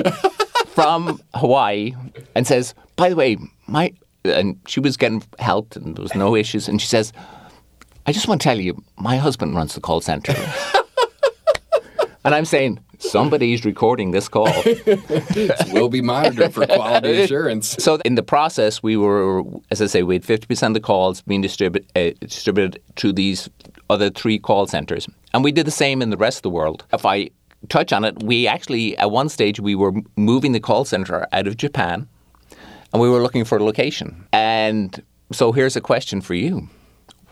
from 0.66 1.20
Hawaii 1.34 1.94
and 2.34 2.46
says, 2.46 2.74
"By 2.96 3.08
the 3.08 3.16
way, 3.16 3.36
my 3.66 3.92
and 4.24 4.58
she 4.66 4.80
was 4.80 4.96
getting 4.96 5.22
helped 5.38 5.76
and 5.76 5.96
there 5.96 6.02
was 6.02 6.14
no 6.14 6.36
issues 6.36 6.68
and 6.68 6.80
she 6.80 6.88
says, 6.88 7.12
"I 8.06 8.12
just 8.12 8.28
want 8.28 8.40
to 8.40 8.44
tell 8.44 8.60
you, 8.60 8.72
my 8.96 9.16
husband 9.16 9.54
runs 9.56 9.74
the 9.74 9.80
call 9.80 10.00
center." 10.00 10.34
and 12.24 12.34
I'm 12.34 12.46
saying, 12.46 12.78
somebody's 13.00 13.64
recording 13.64 14.10
this 14.10 14.28
call. 14.28 14.48
It 14.62 15.72
will 15.72 15.88
be 15.88 16.00
monitored 16.00 16.52
for 16.52 16.66
quality 16.66 17.22
assurance. 17.22 17.76
So 17.78 17.98
in 18.04 18.14
the 18.14 18.22
process, 18.22 18.82
we 18.82 18.96
were, 18.96 19.42
as 19.70 19.80
I 19.82 19.86
say, 19.86 20.02
we 20.02 20.14
had 20.14 20.22
50% 20.22 20.68
of 20.68 20.74
the 20.74 20.80
calls 20.80 21.22
being 21.22 21.40
distribute, 21.40 21.86
uh, 21.96 22.10
distributed 22.20 22.82
to 22.96 23.12
these 23.12 23.48
other 23.88 24.10
three 24.10 24.38
call 24.38 24.66
centers. 24.66 25.08
And 25.32 25.44
we 25.44 25.52
did 25.52 25.66
the 25.66 25.72
same 25.72 26.02
in 26.02 26.10
the 26.10 26.16
rest 26.16 26.38
of 26.38 26.42
the 26.42 26.50
world. 26.50 26.84
If 26.92 27.04
I 27.04 27.30
touch 27.68 27.92
on 27.92 28.04
it, 28.04 28.22
we 28.22 28.46
actually, 28.46 28.96
at 28.98 29.10
one 29.10 29.28
stage, 29.28 29.60
we 29.60 29.74
were 29.74 29.92
moving 30.16 30.52
the 30.52 30.60
call 30.60 30.84
center 30.84 31.26
out 31.32 31.46
of 31.46 31.56
Japan 31.56 32.08
and 32.92 33.00
we 33.00 33.08
were 33.08 33.22
looking 33.22 33.44
for 33.44 33.58
a 33.58 33.64
location. 33.64 34.26
And 34.32 35.02
so 35.32 35.52
here's 35.52 35.76
a 35.76 35.80
question 35.80 36.20
for 36.20 36.34
you 36.34 36.68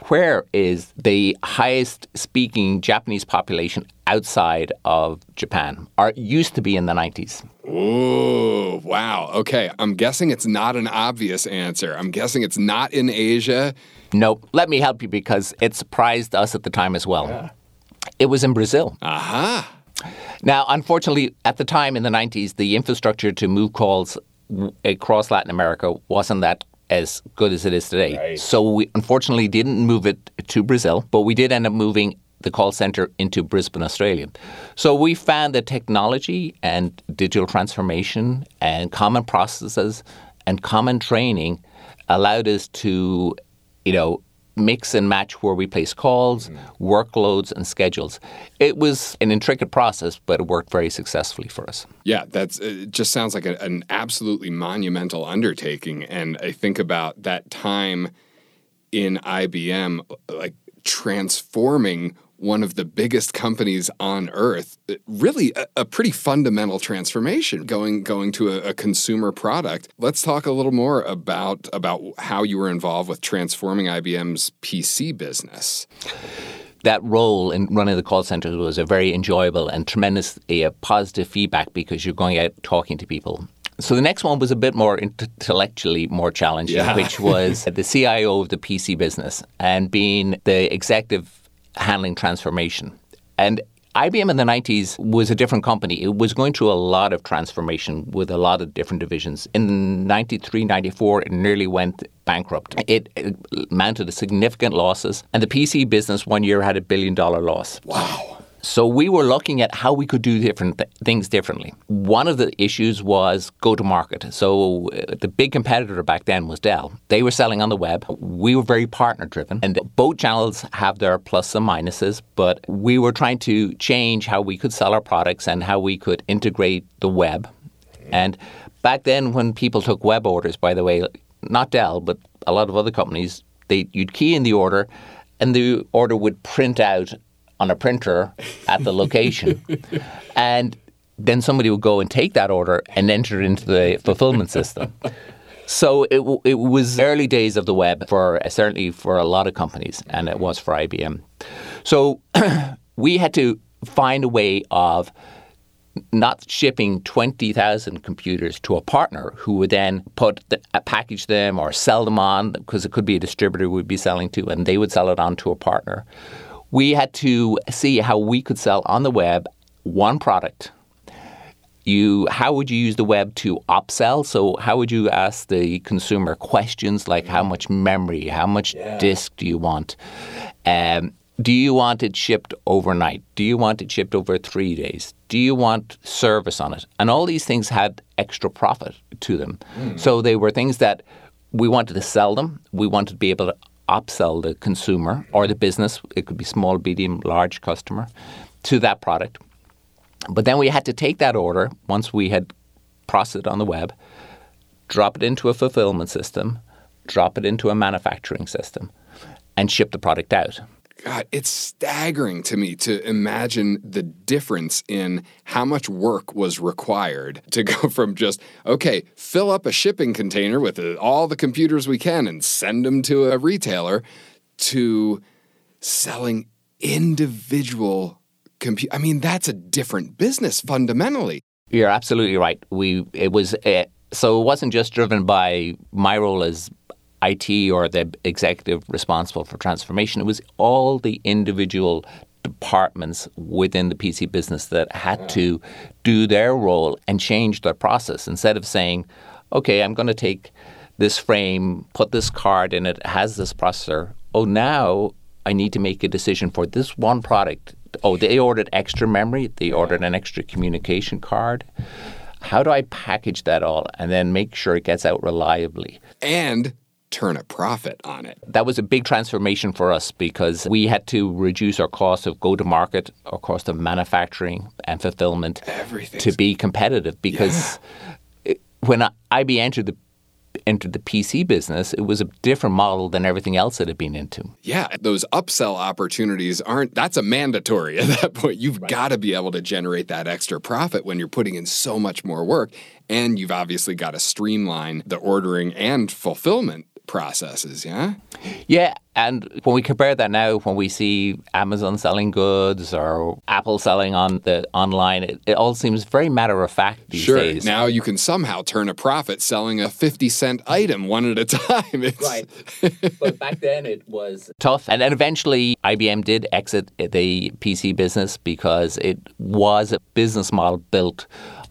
Where 0.06 0.44
is 0.52 0.92
the 0.96 1.36
highest 1.42 2.06
speaking 2.14 2.80
Japanese 2.80 3.24
population 3.24 3.86
outside 4.06 4.72
of 4.84 5.20
Japan? 5.36 5.86
Or 5.98 6.10
it 6.10 6.18
used 6.18 6.54
to 6.54 6.62
be 6.62 6.76
in 6.76 6.86
the 6.86 6.94
90s. 6.94 7.44
Ooh, 7.68 8.80
wow. 8.84 9.30
Okay. 9.34 9.70
I'm 9.78 9.94
guessing 9.94 10.30
it's 10.30 10.46
not 10.46 10.76
an 10.76 10.86
obvious 10.86 11.46
answer. 11.46 11.94
I'm 11.94 12.10
guessing 12.10 12.42
it's 12.42 12.56
not 12.56 12.92
in 12.94 13.10
Asia. 13.10 13.74
Nope. 14.14 14.48
Let 14.52 14.68
me 14.70 14.78
help 14.78 15.02
you 15.02 15.08
because 15.08 15.52
it 15.60 15.74
surprised 15.74 16.34
us 16.34 16.54
at 16.54 16.62
the 16.62 16.70
time 16.70 16.96
as 16.96 17.06
well. 17.06 17.28
Yeah. 17.28 17.50
It 18.18 18.26
was 18.26 18.44
in 18.44 18.54
Brazil. 18.54 18.96
Aha. 19.02 19.74
Now, 20.42 20.64
unfortunately, 20.68 21.34
at 21.44 21.56
the 21.56 21.64
time 21.64 21.96
in 21.96 22.04
the 22.04 22.10
90s, 22.10 22.56
the 22.56 22.76
infrastructure 22.76 23.32
to 23.32 23.48
move 23.48 23.72
calls 23.72 24.16
across 24.84 25.30
Latin 25.30 25.50
America 25.50 25.94
wasn't 26.08 26.40
that 26.40 26.64
as 26.90 27.22
good 27.36 27.52
as 27.52 27.64
it 27.64 27.72
is 27.72 27.88
today. 27.88 28.16
Right. 28.16 28.38
So 28.38 28.62
we 28.62 28.90
unfortunately 28.94 29.48
didn't 29.48 29.78
move 29.80 30.06
it 30.06 30.30
to 30.48 30.62
Brazil, 30.62 31.04
but 31.10 31.22
we 31.22 31.34
did 31.34 31.52
end 31.52 31.66
up 31.66 31.72
moving 31.72 32.18
the 32.40 32.50
call 32.50 32.72
center 32.72 33.10
into 33.18 33.42
Brisbane, 33.42 33.82
Australia. 33.82 34.28
So 34.76 34.94
we 34.94 35.14
found 35.14 35.54
that 35.54 35.66
technology 35.66 36.54
and 36.62 37.02
digital 37.14 37.46
transformation 37.46 38.44
and 38.60 38.92
common 38.92 39.24
processes 39.24 40.04
and 40.46 40.62
common 40.62 41.00
training 41.00 41.62
allowed 42.08 42.46
us 42.46 42.68
to, 42.68 43.34
you 43.84 43.92
know, 43.92 44.22
mix 44.58 44.94
and 44.94 45.08
match 45.08 45.42
where 45.42 45.54
we 45.54 45.66
place 45.66 45.94
calls, 45.94 46.48
mm-hmm. 46.48 46.84
workloads, 46.84 47.52
and 47.52 47.66
schedules. 47.66 48.20
It 48.58 48.76
was 48.76 49.16
an 49.20 49.30
intricate 49.30 49.70
process, 49.70 50.20
but 50.26 50.40
it 50.40 50.46
worked 50.46 50.70
very 50.70 50.90
successfully 50.90 51.48
for 51.48 51.68
us. 51.68 51.86
Yeah, 52.04 52.24
that's 52.28 52.58
it 52.58 52.90
just 52.90 53.12
sounds 53.12 53.34
like 53.34 53.46
a, 53.46 53.60
an 53.62 53.84
absolutely 53.90 54.50
monumental 54.50 55.24
undertaking. 55.24 56.04
And 56.04 56.38
I 56.42 56.52
think 56.52 56.78
about 56.78 57.22
that 57.22 57.50
time 57.50 58.10
in 58.92 59.18
IBM, 59.18 60.00
like 60.30 60.54
transforming 60.84 62.16
one 62.38 62.62
of 62.62 62.74
the 62.74 62.84
biggest 62.84 63.34
companies 63.34 63.90
on 64.00 64.30
earth. 64.30 64.78
Really, 65.06 65.52
a, 65.56 65.66
a 65.78 65.84
pretty 65.84 66.12
fundamental 66.12 66.78
transformation 66.78 67.66
going 67.66 68.02
going 68.02 68.32
to 68.32 68.50
a, 68.50 68.70
a, 68.70 68.74
consumer 68.74 69.32
product. 69.32 69.88
Let's 69.98 70.22
talk 70.22 70.46
a 70.46 70.52
little 70.52 70.72
more 70.72 71.02
about 71.02 71.68
about 71.72 72.00
how 72.18 72.44
you 72.44 72.58
were 72.58 72.70
involved 72.70 73.08
with 73.08 73.20
transforming 73.20 73.86
IBM's 73.86 74.52
PC 74.62 75.16
business. 75.16 75.86
That 76.84 77.02
role 77.02 77.50
in 77.50 77.66
running 77.66 77.96
the 77.96 78.04
call 78.04 78.22
center 78.22 78.56
was 78.56 78.78
a 78.78 78.86
very 78.86 79.12
enjoyable 79.12 79.68
and 79.68 79.86
tremendously 79.86 80.62
a 80.62 80.70
positive 80.70 81.26
feedback 81.26 81.72
because 81.72 82.06
you're 82.06 82.14
going 82.14 82.38
out 82.38 82.52
talking 82.62 82.96
to 82.98 83.06
people. 83.06 83.48
So 83.80 83.94
the 83.94 84.02
next 84.02 84.24
one 84.24 84.40
was 84.40 84.50
a 84.50 84.56
bit 84.56 84.74
more 84.74 84.98
intellectually 84.98 86.08
more 86.08 86.32
challenging, 86.32 86.76
yeah. 86.76 86.96
which 86.96 87.20
was 87.20 87.64
the 87.72 87.84
CIO 87.84 88.40
of 88.40 88.48
the 88.48 88.56
PC 88.56 88.98
business 88.98 89.42
and 89.60 89.88
being 89.90 90.40
the 90.44 90.72
executive 90.72 91.37
handling 91.78 92.14
transformation. 92.14 92.98
And 93.38 93.60
IBM 93.94 94.30
in 94.30 94.36
the 94.36 94.44
90s 94.44 94.98
was 94.98 95.30
a 95.30 95.34
different 95.34 95.64
company. 95.64 96.00
It 96.02 96.18
was 96.18 96.32
going 96.32 96.52
through 96.52 96.70
a 96.70 96.74
lot 96.74 97.12
of 97.12 97.22
transformation 97.24 98.08
with 98.10 98.30
a 98.30 98.36
lot 98.36 98.60
of 98.60 98.72
different 98.72 99.00
divisions. 99.00 99.48
In 99.54 100.06
93, 100.06 100.64
94, 100.64 101.22
it 101.22 101.32
nearly 101.32 101.66
went 101.66 102.06
bankrupt. 102.24 102.76
It, 102.86 103.08
it 103.16 103.36
mounted 103.72 104.12
significant 104.12 104.74
losses, 104.74 105.24
and 105.32 105.42
the 105.42 105.46
PC 105.46 105.88
business 105.88 106.26
one 106.26 106.44
year 106.44 106.62
had 106.62 106.76
a 106.76 106.80
billion 106.80 107.14
dollar 107.14 107.40
loss. 107.40 107.80
Wow. 107.84 108.37
So 108.68 108.86
we 108.86 109.08
were 109.08 109.24
looking 109.24 109.62
at 109.62 109.74
how 109.74 109.94
we 109.94 110.04
could 110.04 110.20
do 110.20 110.38
different 110.40 110.76
th- 110.76 110.90
things 111.02 111.26
differently. 111.26 111.72
One 111.86 112.28
of 112.28 112.36
the 112.36 112.52
issues 112.62 113.02
was 113.02 113.50
go 113.62 113.74
to 113.74 113.82
market. 113.82 114.26
So 114.34 114.90
uh, 114.90 115.14
the 115.18 115.26
big 115.26 115.52
competitor 115.52 116.02
back 116.02 116.26
then 116.26 116.48
was 116.48 116.60
Dell. 116.60 116.92
They 117.08 117.22
were 117.22 117.30
selling 117.30 117.62
on 117.62 117.70
the 117.70 117.78
web. 117.78 118.04
We 118.20 118.54
were 118.54 118.62
very 118.62 118.86
partner 118.86 119.24
driven, 119.24 119.58
and 119.62 119.80
both 119.96 120.18
channels 120.18 120.66
have 120.74 120.98
their 120.98 121.18
plus 121.18 121.54
and 121.54 121.66
minuses. 121.66 122.20
But 122.36 122.60
we 122.68 122.98
were 122.98 123.10
trying 123.10 123.38
to 123.38 123.72
change 123.76 124.26
how 124.26 124.42
we 124.42 124.58
could 124.58 124.74
sell 124.74 124.92
our 124.92 125.00
products 125.00 125.48
and 125.48 125.64
how 125.64 125.80
we 125.80 125.96
could 125.96 126.22
integrate 126.28 126.84
the 127.00 127.08
web. 127.08 127.48
And 128.12 128.36
back 128.82 129.04
then, 129.04 129.32
when 129.32 129.54
people 129.54 129.80
took 129.80 130.04
web 130.04 130.26
orders, 130.26 130.58
by 130.58 130.74
the 130.74 130.84
way, 130.84 131.02
not 131.42 131.70
Dell, 131.70 132.02
but 132.02 132.18
a 132.46 132.52
lot 132.52 132.68
of 132.68 132.76
other 132.76 132.90
companies, 132.90 133.42
they 133.68 133.88
you'd 133.92 134.12
key 134.12 134.34
in 134.34 134.42
the 134.42 134.52
order, 134.52 134.86
and 135.40 135.54
the 135.54 135.86
order 135.92 136.16
would 136.16 136.42
print 136.42 136.80
out 136.80 137.14
on 137.60 137.70
a 137.70 137.76
printer 137.76 138.32
at 138.68 138.82
the 138.84 138.92
location. 138.92 139.62
and 140.36 140.76
then 141.18 141.40
somebody 141.40 141.70
would 141.70 141.80
go 141.80 142.00
and 142.00 142.10
take 142.10 142.34
that 142.34 142.50
order 142.50 142.82
and 142.90 143.10
enter 143.10 143.40
it 143.40 143.44
into 143.44 143.66
the 143.66 144.00
fulfillment 144.04 144.50
system. 144.50 144.92
So 145.66 146.04
it, 146.04 146.20
it 146.44 146.54
was 146.54 146.98
early 146.98 147.26
days 147.26 147.56
of 147.56 147.66
the 147.66 147.74
web 147.74 148.08
for 148.08 148.40
certainly 148.48 148.90
for 148.90 149.18
a 149.18 149.24
lot 149.24 149.46
of 149.46 149.54
companies, 149.54 150.02
and 150.08 150.28
it 150.28 150.38
was 150.38 150.58
for 150.58 150.72
IBM. 150.72 151.20
So 151.84 152.22
we 152.96 153.18
had 153.18 153.34
to 153.34 153.60
find 153.84 154.24
a 154.24 154.28
way 154.28 154.62
of 154.70 155.12
not 156.12 156.48
shipping 156.48 157.02
20,000 157.02 158.02
computers 158.02 158.60
to 158.60 158.76
a 158.76 158.80
partner 158.80 159.32
who 159.36 159.54
would 159.54 159.70
then 159.70 160.02
put 160.16 160.40
the, 160.48 160.60
uh, 160.74 160.80
package 160.80 161.26
them 161.26 161.58
or 161.58 161.72
sell 161.72 162.04
them 162.04 162.18
on 162.18 162.52
because 162.52 162.84
it 162.84 162.92
could 162.92 163.04
be 163.04 163.16
a 163.16 163.20
distributor 163.20 163.68
we'd 163.68 163.88
be 163.88 163.96
selling 163.96 164.28
to 164.30 164.46
and 164.46 164.64
they 164.64 164.78
would 164.78 164.92
sell 164.92 165.08
it 165.08 165.18
on 165.18 165.34
to 165.36 165.50
a 165.50 165.56
partner 165.56 166.04
we 166.70 166.92
had 166.92 167.12
to 167.14 167.58
see 167.70 167.98
how 167.98 168.18
we 168.18 168.42
could 168.42 168.58
sell 168.58 168.82
on 168.86 169.02
the 169.02 169.10
web 169.10 169.46
one 169.84 170.18
product. 170.18 170.72
You, 171.84 172.26
how 172.30 172.52
would 172.52 172.68
you 172.70 172.76
use 172.76 172.96
the 172.96 173.04
web 173.04 173.34
to 173.36 173.60
upsell? 173.68 174.26
So, 174.26 174.56
how 174.56 174.76
would 174.76 174.92
you 174.92 175.08
ask 175.08 175.48
the 175.48 175.78
consumer 175.80 176.34
questions 176.34 177.08
like 177.08 177.26
how 177.26 177.42
much 177.42 177.70
memory, 177.70 178.28
how 178.28 178.46
much 178.46 178.74
yeah. 178.74 178.98
disk 178.98 179.34
do 179.36 179.46
you 179.46 179.56
want? 179.56 179.96
Um, 180.66 181.14
do 181.40 181.52
you 181.52 181.72
want 181.72 182.02
it 182.02 182.16
shipped 182.16 182.52
overnight? 182.66 183.22
Do 183.36 183.44
you 183.44 183.56
want 183.56 183.80
it 183.80 183.90
shipped 183.90 184.14
over 184.14 184.36
three 184.38 184.74
days? 184.74 185.14
Do 185.28 185.38
you 185.38 185.54
want 185.54 185.96
service 186.02 186.60
on 186.60 186.74
it? 186.74 186.84
And 186.98 187.08
all 187.08 187.26
these 187.26 187.44
things 187.44 187.68
had 187.68 188.02
extra 188.18 188.50
profit 188.50 188.94
to 189.20 189.36
them. 189.36 189.58
Mm. 189.78 189.98
So 190.00 190.20
they 190.20 190.36
were 190.36 190.50
things 190.50 190.78
that 190.78 191.02
we 191.52 191.68
wanted 191.68 191.94
to 191.94 192.02
sell 192.02 192.34
them. 192.34 192.60
We 192.72 192.86
wanted 192.86 193.12
to 193.12 193.18
be 193.18 193.30
able 193.30 193.46
to 193.46 193.56
upsell 193.88 194.42
the 194.42 194.54
consumer 194.56 195.26
or 195.32 195.46
the 195.46 195.54
business, 195.54 196.00
it 196.16 196.26
could 196.26 196.36
be 196.36 196.44
small, 196.44 196.78
medium, 196.78 197.20
large 197.24 197.60
customer, 197.60 198.06
to 198.64 198.78
that 198.80 199.00
product. 199.00 199.38
But 200.28 200.44
then 200.44 200.58
we 200.58 200.68
had 200.68 200.84
to 200.86 200.92
take 200.92 201.18
that 201.18 201.36
order 201.36 201.70
once 201.88 202.12
we 202.12 202.28
had 202.28 202.52
processed 203.06 203.46
it 203.46 203.46
on 203.46 203.58
the 203.58 203.64
web, 203.64 203.92
drop 204.88 205.16
it 205.16 205.22
into 205.22 205.48
a 205.48 205.54
fulfillment 205.54 206.10
system, 206.10 206.58
drop 207.06 207.38
it 207.38 207.44
into 207.44 207.70
a 207.70 207.74
manufacturing 207.74 208.46
system, 208.46 208.90
and 209.56 209.70
ship 209.70 209.90
the 209.92 209.98
product 209.98 210.32
out. 210.32 210.60
God, 211.04 211.26
it's 211.30 211.48
staggering 211.48 212.42
to 212.44 212.56
me 212.56 212.74
to 212.76 213.00
imagine 213.08 213.78
the 213.84 214.02
difference 214.02 214.82
in 214.88 215.24
how 215.44 215.64
much 215.64 215.88
work 215.88 216.34
was 216.34 216.58
required 216.58 217.42
to 217.52 217.62
go 217.64 217.88
from 217.88 218.14
just, 218.14 218.42
okay, 218.66 219.04
fill 219.16 219.50
up 219.50 219.64
a 219.64 219.72
shipping 219.72 220.12
container 220.12 220.58
with 220.58 220.78
all 220.96 221.28
the 221.28 221.36
computers 221.36 221.86
we 221.86 221.98
can 221.98 222.26
and 222.26 222.44
send 222.44 222.84
them 222.84 223.02
to 223.02 223.30
a 223.30 223.38
retailer 223.38 224.02
to 224.56 225.22
selling 225.80 226.48
individual 226.80 228.20
compute. 228.58 228.92
I 228.92 228.98
mean, 228.98 229.20
that's 229.20 229.48
a 229.48 229.52
different 229.52 230.18
business 230.18 230.60
fundamentally. 230.60 231.42
You're 231.70 231.88
absolutely 231.88 232.36
right. 232.36 232.62
We 232.70 233.04
it 233.12 233.30
was 233.30 233.54
uh, 233.54 233.84
so 234.12 234.40
it 234.40 234.44
wasn't 234.44 234.72
just 234.72 234.92
driven 234.94 235.24
by 235.24 235.74
my 235.92 236.16
role 236.18 236.42
as 236.42 236.70
IT 237.22 237.70
or 237.70 237.88
the 237.88 238.12
executive 238.24 238.84
responsible 238.88 239.44
for 239.44 239.56
transformation. 239.58 240.20
It 240.20 240.24
was 240.24 240.40
all 240.56 240.98
the 240.98 241.20
individual 241.24 242.04
departments 242.42 243.28
within 243.36 243.88
the 243.88 243.94
PC 243.94 244.30
business 244.30 244.66
that 244.66 244.90
had 244.92 245.28
to 245.30 245.60
do 246.02 246.26
their 246.26 246.56
role 246.56 246.98
and 247.06 247.20
change 247.20 247.62
their 247.62 247.74
process 247.74 248.28
instead 248.28 248.56
of 248.56 248.64
saying, 248.64 249.04
okay, 249.52 249.82
I'm 249.82 249.94
going 249.94 250.06
to 250.06 250.14
take 250.14 250.50
this 250.98 251.18
frame, 251.18 251.86
put 251.94 252.12
this 252.12 252.30
card 252.30 252.72
in 252.72 252.86
it, 252.86 253.04
has 253.06 253.36
this 253.36 253.52
processor. 253.52 254.12
Oh, 254.34 254.44
now 254.44 255.12
I 255.46 255.52
need 255.52 255.72
to 255.72 255.78
make 255.78 256.02
a 256.02 256.08
decision 256.08 256.50
for 256.50 256.66
this 256.66 256.98
one 256.98 257.22
product. 257.22 257.74
Oh, 258.02 258.16
they 258.16 258.38
ordered 258.38 258.68
extra 258.72 259.08
memory, 259.08 259.50
they 259.56 259.72
ordered 259.72 260.02
an 260.02 260.14
extra 260.14 260.42
communication 260.42 261.20
card. 261.20 261.64
How 262.40 262.62
do 262.62 262.70
I 262.70 262.82
package 262.82 263.44
that 263.44 263.62
all 263.62 263.86
and 263.98 264.10
then 264.10 264.32
make 264.32 264.54
sure 264.54 264.76
it 264.76 264.84
gets 264.84 265.04
out 265.04 265.22
reliably? 265.22 266.00
And 266.22 266.72
turn 267.10 267.36
a 267.36 267.44
profit 267.44 268.00
on 268.04 268.26
it. 268.26 268.38
That 268.46 268.66
was 268.66 268.78
a 268.78 268.82
big 268.82 269.04
transformation 269.04 269.72
for 269.72 269.92
us 269.92 270.12
because 270.12 270.66
we 270.68 270.86
had 270.86 271.06
to 271.08 271.34
reduce 271.34 271.80
our 271.80 271.88
cost 271.88 272.26
of 272.26 272.38
go 272.40 272.56
to 272.56 272.64
market, 272.64 273.10
our 273.26 273.38
cost 273.38 273.68
of 273.68 273.78
manufacturing 273.78 274.68
and 274.84 275.00
fulfillment 275.00 275.62
Everything 275.66 276.20
to 276.20 276.32
be 276.32 276.54
competitive 276.54 277.20
because 277.22 277.78
yeah. 278.44 278.54
when 278.80 279.08
IB 279.30 279.60
entered 279.60 279.86
the 279.86 279.96
entered 280.66 280.92
the 280.92 280.98
PC 280.98 281.46
business, 281.46 281.92
it 281.94 282.02
was 282.02 282.20
a 282.20 282.24
different 282.42 282.74
model 282.74 283.08
than 283.08 283.24
everything 283.24 283.56
else 283.56 283.80
it 283.80 283.88
had 283.88 283.98
been 283.98 284.14
into. 284.14 284.44
Yeah, 284.62 284.88
those 285.00 285.24
upsell 285.32 285.76
opportunities 285.76 286.60
aren't, 286.60 286.94
that's 286.94 287.16
a 287.16 287.22
mandatory 287.22 287.98
at 287.98 288.20
that 288.20 288.34
point. 288.34 288.58
You've 288.58 288.80
right. 288.80 288.90
got 288.90 289.08
to 289.08 289.18
be 289.18 289.34
able 289.34 289.50
to 289.52 289.60
generate 289.60 290.08
that 290.08 290.26
extra 290.26 290.60
profit 290.60 291.04
when 291.04 291.18
you're 291.18 291.28
putting 291.28 291.54
in 291.54 291.66
so 291.66 291.98
much 291.98 292.24
more 292.24 292.44
work. 292.44 292.70
And 293.08 293.38
you've 293.38 293.50
obviously 293.50 293.94
got 293.94 294.10
to 294.10 294.20
streamline 294.20 295.02
the 295.06 295.16
ordering 295.16 295.72
and 295.74 296.12
fulfillment 296.12 296.86
processes, 297.08 297.84
yeah? 297.84 298.14
Yeah, 298.68 298.94
and 299.16 299.48
when 299.64 299.74
we 299.74 299.82
compare 299.82 300.14
that 300.14 300.30
now, 300.30 300.58
when 300.58 300.76
we 300.76 300.88
see 300.88 301.40
Amazon 301.52 301.98
selling 301.98 302.30
goods 302.30 302.94
or 302.94 303.40
Apple 303.48 303.80
selling 303.80 304.14
on 304.14 304.38
the 304.44 304.68
online, 304.72 305.24
it, 305.24 305.40
it 305.44 305.54
all 305.54 305.74
seems 305.74 306.04
very 306.04 306.28
matter 306.28 306.62
of 306.62 306.70
fact 306.70 307.00
these 307.08 307.22
sure. 307.22 307.38
days. 307.38 307.64
Now 307.64 307.86
you 307.86 308.00
can 308.00 308.16
somehow 308.16 308.62
turn 308.62 308.88
a 308.88 308.94
profit 308.94 309.42
selling 309.42 309.80
a 309.80 309.88
50 309.88 310.28
cent 310.28 310.62
item 310.68 311.08
one 311.08 311.28
at 311.28 311.36
a 311.36 311.44
time. 311.58 312.04
It's... 312.04 312.22
Right. 312.22 312.48
but 313.18 313.40
back 313.40 313.58
then 313.58 313.86
it 313.86 314.08
was 314.08 314.52
tough. 314.60 314.88
And 314.88 315.02
then 315.02 315.12
eventually 315.12 315.76
IBM 315.82 316.24
did 316.24 316.46
exit 316.52 316.92
the 316.98 317.50
PC 317.58 317.96
business 317.96 318.36
because 318.36 318.98
it 318.98 319.18
was 319.38 319.92
a 319.92 319.98
business 320.14 320.52
model 320.52 320.78
built 320.78 321.26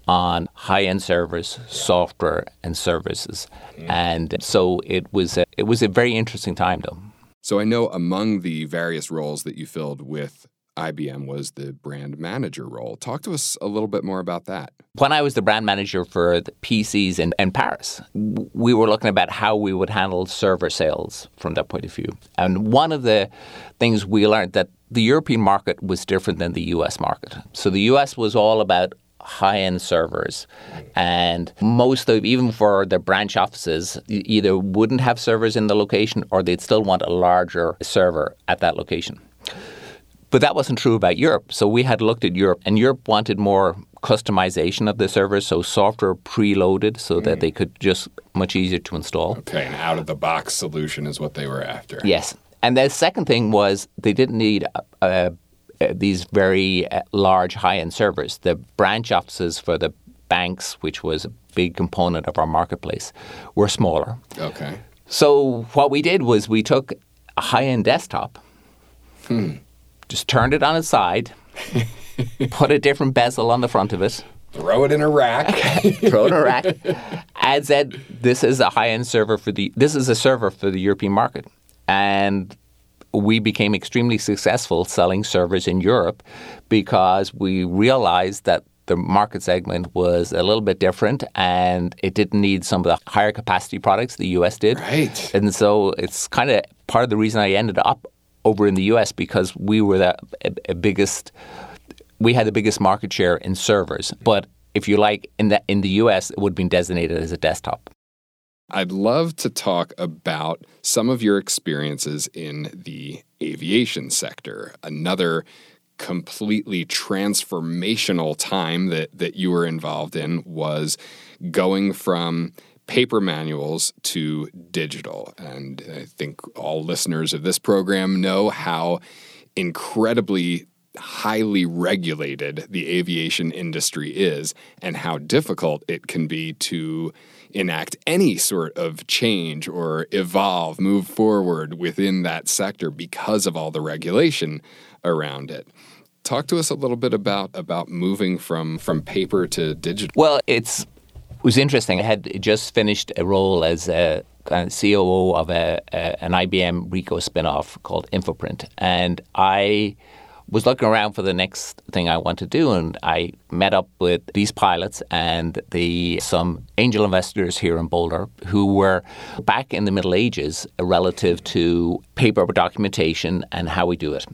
on 0.08 0.48
high-end 0.54 1.02
servers, 1.04 1.60
software, 1.68 2.46
and 2.64 2.78
services. 2.78 3.48
Mm. 3.78 3.90
And 3.90 4.36
so 4.40 4.82
it 4.86 5.12
was 5.14 5.38
a, 5.38 5.46
it 5.58 5.64
was 5.64 5.82
a 5.82 5.88
very 5.88 6.16
interesting 6.16 6.56
time, 6.56 6.82
though. 6.82 6.98
So 7.42 7.60
I 7.60 7.64
know 7.64 7.88
among 7.90 8.42
the 8.42 8.66
various 8.66 9.10
roles 9.10 9.44
that 9.44 9.56
you 9.56 9.66
filled 9.66 10.02
with 10.02 10.48
IBM 10.78 11.26
was 11.26 11.52
the 11.52 11.74
brand 11.74 12.18
manager 12.18 12.68
role. 12.68 12.96
Talk 12.96 13.24
to 13.24 13.34
us 13.34 13.58
a 13.62 13.68
little 13.68 13.88
bit 13.88 14.04
more 14.04 14.20
about 14.20 14.46
that. 14.46 14.72
When 14.94 15.12
I 15.12 15.22
was 15.22 15.34
the 15.34 15.42
brand 15.42 15.66
manager 15.66 16.06
for 16.06 16.40
the 16.40 16.52
PCs 16.62 17.20
in, 17.20 17.34
in 17.38 17.52
Paris, 17.52 18.02
we 18.14 18.74
were 18.74 18.88
looking 18.88 19.10
about 19.10 19.32
how 19.32 19.56
we 19.56 19.74
would 19.74 19.90
handle 19.90 20.26
server 20.26 20.70
sales 20.70 21.28
from 21.38 21.56
that 21.56 21.68
point 21.68 21.86
of 21.86 21.94
view. 21.94 22.16
And 22.38 22.72
one 22.72 22.92
of 22.92 23.04
the 23.04 23.30
things 23.80 24.06
we 24.06 24.28
learned 24.28 24.54
that 24.54 24.70
the 24.90 25.02
European 25.02 25.42
market 25.42 25.82
was 25.84 26.06
different 26.06 26.40
than 26.40 26.54
the 26.54 26.64
US 26.70 27.00
market. 27.00 27.36
So 27.54 27.70
the 27.70 27.82
US 27.82 28.16
was 28.16 28.36
all 28.36 28.62
about 28.62 28.94
high 29.28 29.60
end 29.60 29.82
servers. 29.82 30.48
And 30.96 31.52
most 31.62 32.10
of, 32.10 32.24
even 32.24 32.52
for 32.52 32.86
the 32.86 32.98
branch 32.98 33.36
offices, 33.36 34.00
either 34.08 34.58
wouldn't 34.58 35.02
have 35.02 35.20
servers 35.20 35.56
in 35.56 35.68
the 35.68 35.76
location 35.76 36.24
or 36.32 36.42
they'd 36.42 36.62
still 36.62 36.82
want 36.82 37.02
a 37.02 37.12
larger 37.12 37.76
server 37.82 38.36
at 38.48 38.60
that 38.60 38.78
location. 38.78 39.20
But 40.30 40.42
that 40.42 40.56
wasn't 40.56 40.80
true 40.80 40.96
about 40.96 41.18
Europe. 41.18 41.52
So 41.52 41.68
we 41.68 41.84
had 41.84 42.02
looked 42.02 42.26
at 42.26 42.36
Europe, 42.36 42.62
and 42.66 42.78
Europe 42.78 43.08
wanted 43.08 43.40
more 43.40 43.76
customization 44.04 44.90
of 44.90 44.98
the 44.98 45.08
servers, 45.08 45.48
so 45.48 45.62
software 45.62 46.16
preloaded 46.16 47.00
so 47.00 47.20
that 47.22 47.38
mm. 47.38 47.42
they 47.42 47.52
could 47.52 47.78
just 47.80 48.08
much 48.34 48.56
easier 48.56 48.80
to 48.80 48.96
install. 48.96 49.38
Okay, 49.40 49.66
an 49.66 49.74
out 49.76 49.98
of 49.98 50.06
the 50.06 50.16
box 50.16 50.54
solution 50.54 51.08
is 51.08 51.20
what 51.20 51.34
they 51.34 51.48
were 51.48 51.64
after. 51.64 52.00
Yes. 52.04 52.36
And 52.62 52.78
the 52.78 52.90
second 52.90 53.26
thing 53.26 53.52
was 53.52 53.88
they 53.98 54.14
didn't 54.14 54.38
need 54.38 54.66
a, 54.76 54.82
a 55.02 55.34
uh, 55.82 55.94
these 55.96 56.26
very 56.26 56.90
uh, 56.92 57.02
large 57.12 57.56
high-end 57.56 57.94
servers. 57.94 58.40
The 58.40 58.56
branch 58.56 59.12
offices 59.12 59.60
for 59.60 59.78
the 59.78 59.94
banks, 60.30 60.74
which 60.82 61.04
was 61.04 61.26
a 61.26 61.30
big 61.56 61.76
component 61.76 62.26
of 62.28 62.38
our 62.38 62.48
marketplace, 62.48 63.14
were 63.56 63.68
smaller. 63.68 64.18
Okay. 64.38 64.80
So 65.08 65.64
what 65.74 65.90
we 65.90 66.02
did 66.02 66.24
was 66.24 66.50
we 66.50 66.64
took 66.64 66.94
a 67.38 67.42
high-end 67.42 67.86
desktop, 67.86 68.40
hmm. 69.28 69.54
just 70.10 70.28
turned 70.28 70.54
it 70.54 70.64
on 70.64 70.76
its 70.76 70.88
side, 70.88 71.32
put 72.50 72.72
a 72.72 72.80
different 72.80 73.14
bezel 73.14 73.52
on 73.52 73.62
the 73.62 73.68
front 73.68 73.94
of 73.94 74.02
it. 74.02 74.24
Throw 74.52 74.84
it 74.86 74.92
in 74.92 75.02
a 75.02 75.10
rack. 75.10 75.56
throw 76.10 76.26
it 76.26 76.28
in 76.28 76.34
a 76.34 76.42
rack. 76.42 76.66
And 77.36 77.66
said, 77.66 78.00
"This 78.10 78.44
is 78.44 78.60
a 78.60 78.70
high-end 78.70 79.06
server 79.06 79.38
for 79.38 79.52
the. 79.52 79.72
This 79.76 79.94
is 79.94 80.10
a 80.10 80.16
server 80.16 80.50
for 80.50 80.72
the 80.72 80.80
European 80.80 81.12
market." 81.12 81.46
And 81.88 82.56
we 83.14 83.40
became 83.40 83.74
extremely 83.74 84.18
successful 84.18 84.86
selling 84.86 85.24
servers 85.24 85.68
in 85.68 85.82
Europe 85.82 86.24
because 86.70 87.34
we 87.34 87.64
realized 87.64 88.46
that 88.46 88.64
the 88.88 88.96
market 88.96 89.44
segment 89.44 89.94
was 89.94 90.32
a 90.32 90.42
little 90.42 90.62
bit 90.62 90.80
different 90.80 91.24
and 91.36 91.96
it 92.02 92.14
didn't 92.14 92.42
need 92.42 92.66
some 92.66 92.82
of 92.82 92.86
the 92.86 93.12
higher 93.12 93.32
capacity 93.32 93.80
products 93.80 94.16
the 94.16 94.30
US 94.30 94.58
did. 94.58 94.80
Right. 94.80 95.34
And 95.34 95.54
so 95.54 95.92
it's 95.98 96.28
kind 96.28 96.50
of 96.50 96.62
part 96.88 97.04
of 97.04 97.10
the 97.10 97.18
reason 97.18 97.40
I 97.40 97.52
ended 97.52 97.78
up 97.84 98.08
over 98.46 98.66
in 98.66 98.76
the 98.76 98.84
US 98.84 99.12
because 99.12 99.56
we 99.56 99.82
were 99.82 99.98
the 99.98 100.18
a, 100.46 100.52
a 100.70 100.76
biggest 100.76 101.32
we 102.20 102.34
had 102.34 102.48
the 102.48 102.52
biggest 102.52 102.80
market 102.80 103.14
share 103.14 103.38
in 103.38 103.56
servers. 103.56 104.14
But 104.24 104.48
if 104.74 104.88
you 104.88 104.98
like 104.98 105.30
in 105.38 105.50
the 105.50 105.62
in 105.68 105.82
the 105.82 105.90
US 106.02 106.32
it 106.32 106.40
would 106.40 106.52
have 106.52 106.56
been 106.56 106.70
designated 106.70 107.22
as 107.22 107.32
a 107.32 107.38
desktop. 107.38 107.90
I'd 108.70 108.92
love 108.92 109.36
to 109.38 109.50
talk 109.50 109.94
about 109.98 110.66
some 110.82 111.10
of 111.10 111.22
your 111.22 111.38
experiences 111.38 112.28
in 112.34 112.70
the 112.74 113.22
aviation 113.42 114.10
sector, 114.10 114.76
another 114.84 115.46
completely 115.98 116.86
transformational 116.86 118.36
time 118.38 118.88
that, 118.88 119.10
that 119.18 119.36
you 119.36 119.52
were 119.52 119.66
involved 119.66 120.16
in 120.16 120.44
was 120.46 120.98
going 121.50 121.94
from 121.94 122.54
paper 122.88 123.20
manuals 123.20 123.94
to 124.02 124.48
digital. 124.72 125.34
And 125.38 125.84
I 125.94 126.06
think 126.06 126.42
all 126.58 126.84
listeners 126.84 127.34
of 127.34 127.44
this 127.44 127.60
program 127.60 128.22
know 128.22 128.50
how 128.50 129.00
incredibly 129.56 130.68
highly 130.98 131.66
regulated 131.66 132.68
the 132.70 132.88
aviation 132.88 133.52
industry 133.52 134.12
is 134.12 134.54
and 134.82 134.98
how 134.98 135.18
difficult 135.18 135.84
it 135.88 136.08
can 136.08 136.28
be 136.28 136.54
to 136.54 137.14
enact 137.52 137.96
any 138.06 138.38
sort 138.38 138.78
of 138.78 139.08
change 139.08 139.68
or 139.68 140.08
evolve, 140.12 140.80
move 140.80 141.08
forward 141.08 141.80
within 141.80 142.24
that 142.24 142.48
sector 142.48 142.92
because 142.92 143.46
of 143.46 143.56
all 143.56 143.72
the 143.72 143.82
regulation 143.82 144.62
around 145.04 145.52
it. 145.52 145.68
Talk 146.24 146.48
to 146.48 146.58
us 146.58 146.70
a 146.70 146.76
little 146.76 146.98
bit 146.98 147.14
about 147.14 147.52
about 147.54 147.88
moving 147.88 148.38
from 148.38 148.78
from 148.78 149.02
paper 149.02 149.48
to 149.48 149.74
digital. 149.76 150.12
Well, 150.16 150.40
it's 150.46 150.82
it 150.82 151.44
was 151.44 151.58
interesting. 151.58 152.00
I 152.00 152.04
had 152.04 152.42
just 152.42 152.74
finished 152.74 153.12
a 153.16 153.26
role 153.26 153.64
as 153.64 153.88
a 153.88 154.24
COO 154.46 155.34
of 155.36 155.50
a, 155.50 155.80
a, 155.94 156.24
an 156.24 156.32
IBM 156.32 156.90
Ricoh 156.90 157.22
spinoff 157.22 157.82
called 157.84 158.10
Infoprint, 158.12 158.68
and 158.78 159.22
I 159.36 159.96
was 160.50 160.66
looking 160.66 160.88
around 160.88 161.14
for 161.14 161.22
the 161.22 161.34
next 161.34 161.82
thing 161.92 162.08
I 162.08 162.18
want 162.18 162.40
to 162.40 162.46
do, 162.46 162.72
and 162.72 162.98
I 163.04 163.34
met 163.52 163.74
up 163.74 163.90
with 164.00 164.22
these 164.34 164.52
pilots 164.52 165.04
and 165.12 165.62
the 165.72 166.20
some 166.22 166.66
angel 166.78 167.04
investors 167.04 167.58
here 167.58 167.78
in 167.78 167.88
Boulder 167.88 168.28
who 168.46 168.74
were 168.74 169.04
back 169.44 169.74
in 169.74 169.86
the 169.86 169.92
Middle 169.92 170.14
Ages 170.14 170.66
relative 170.80 171.44
to 171.46 172.02
paper 172.16 172.46
documentation 172.46 173.46
and 173.52 173.68
how 173.68 173.86
we 173.86 173.98
do 173.98 174.14
it. 174.14 174.26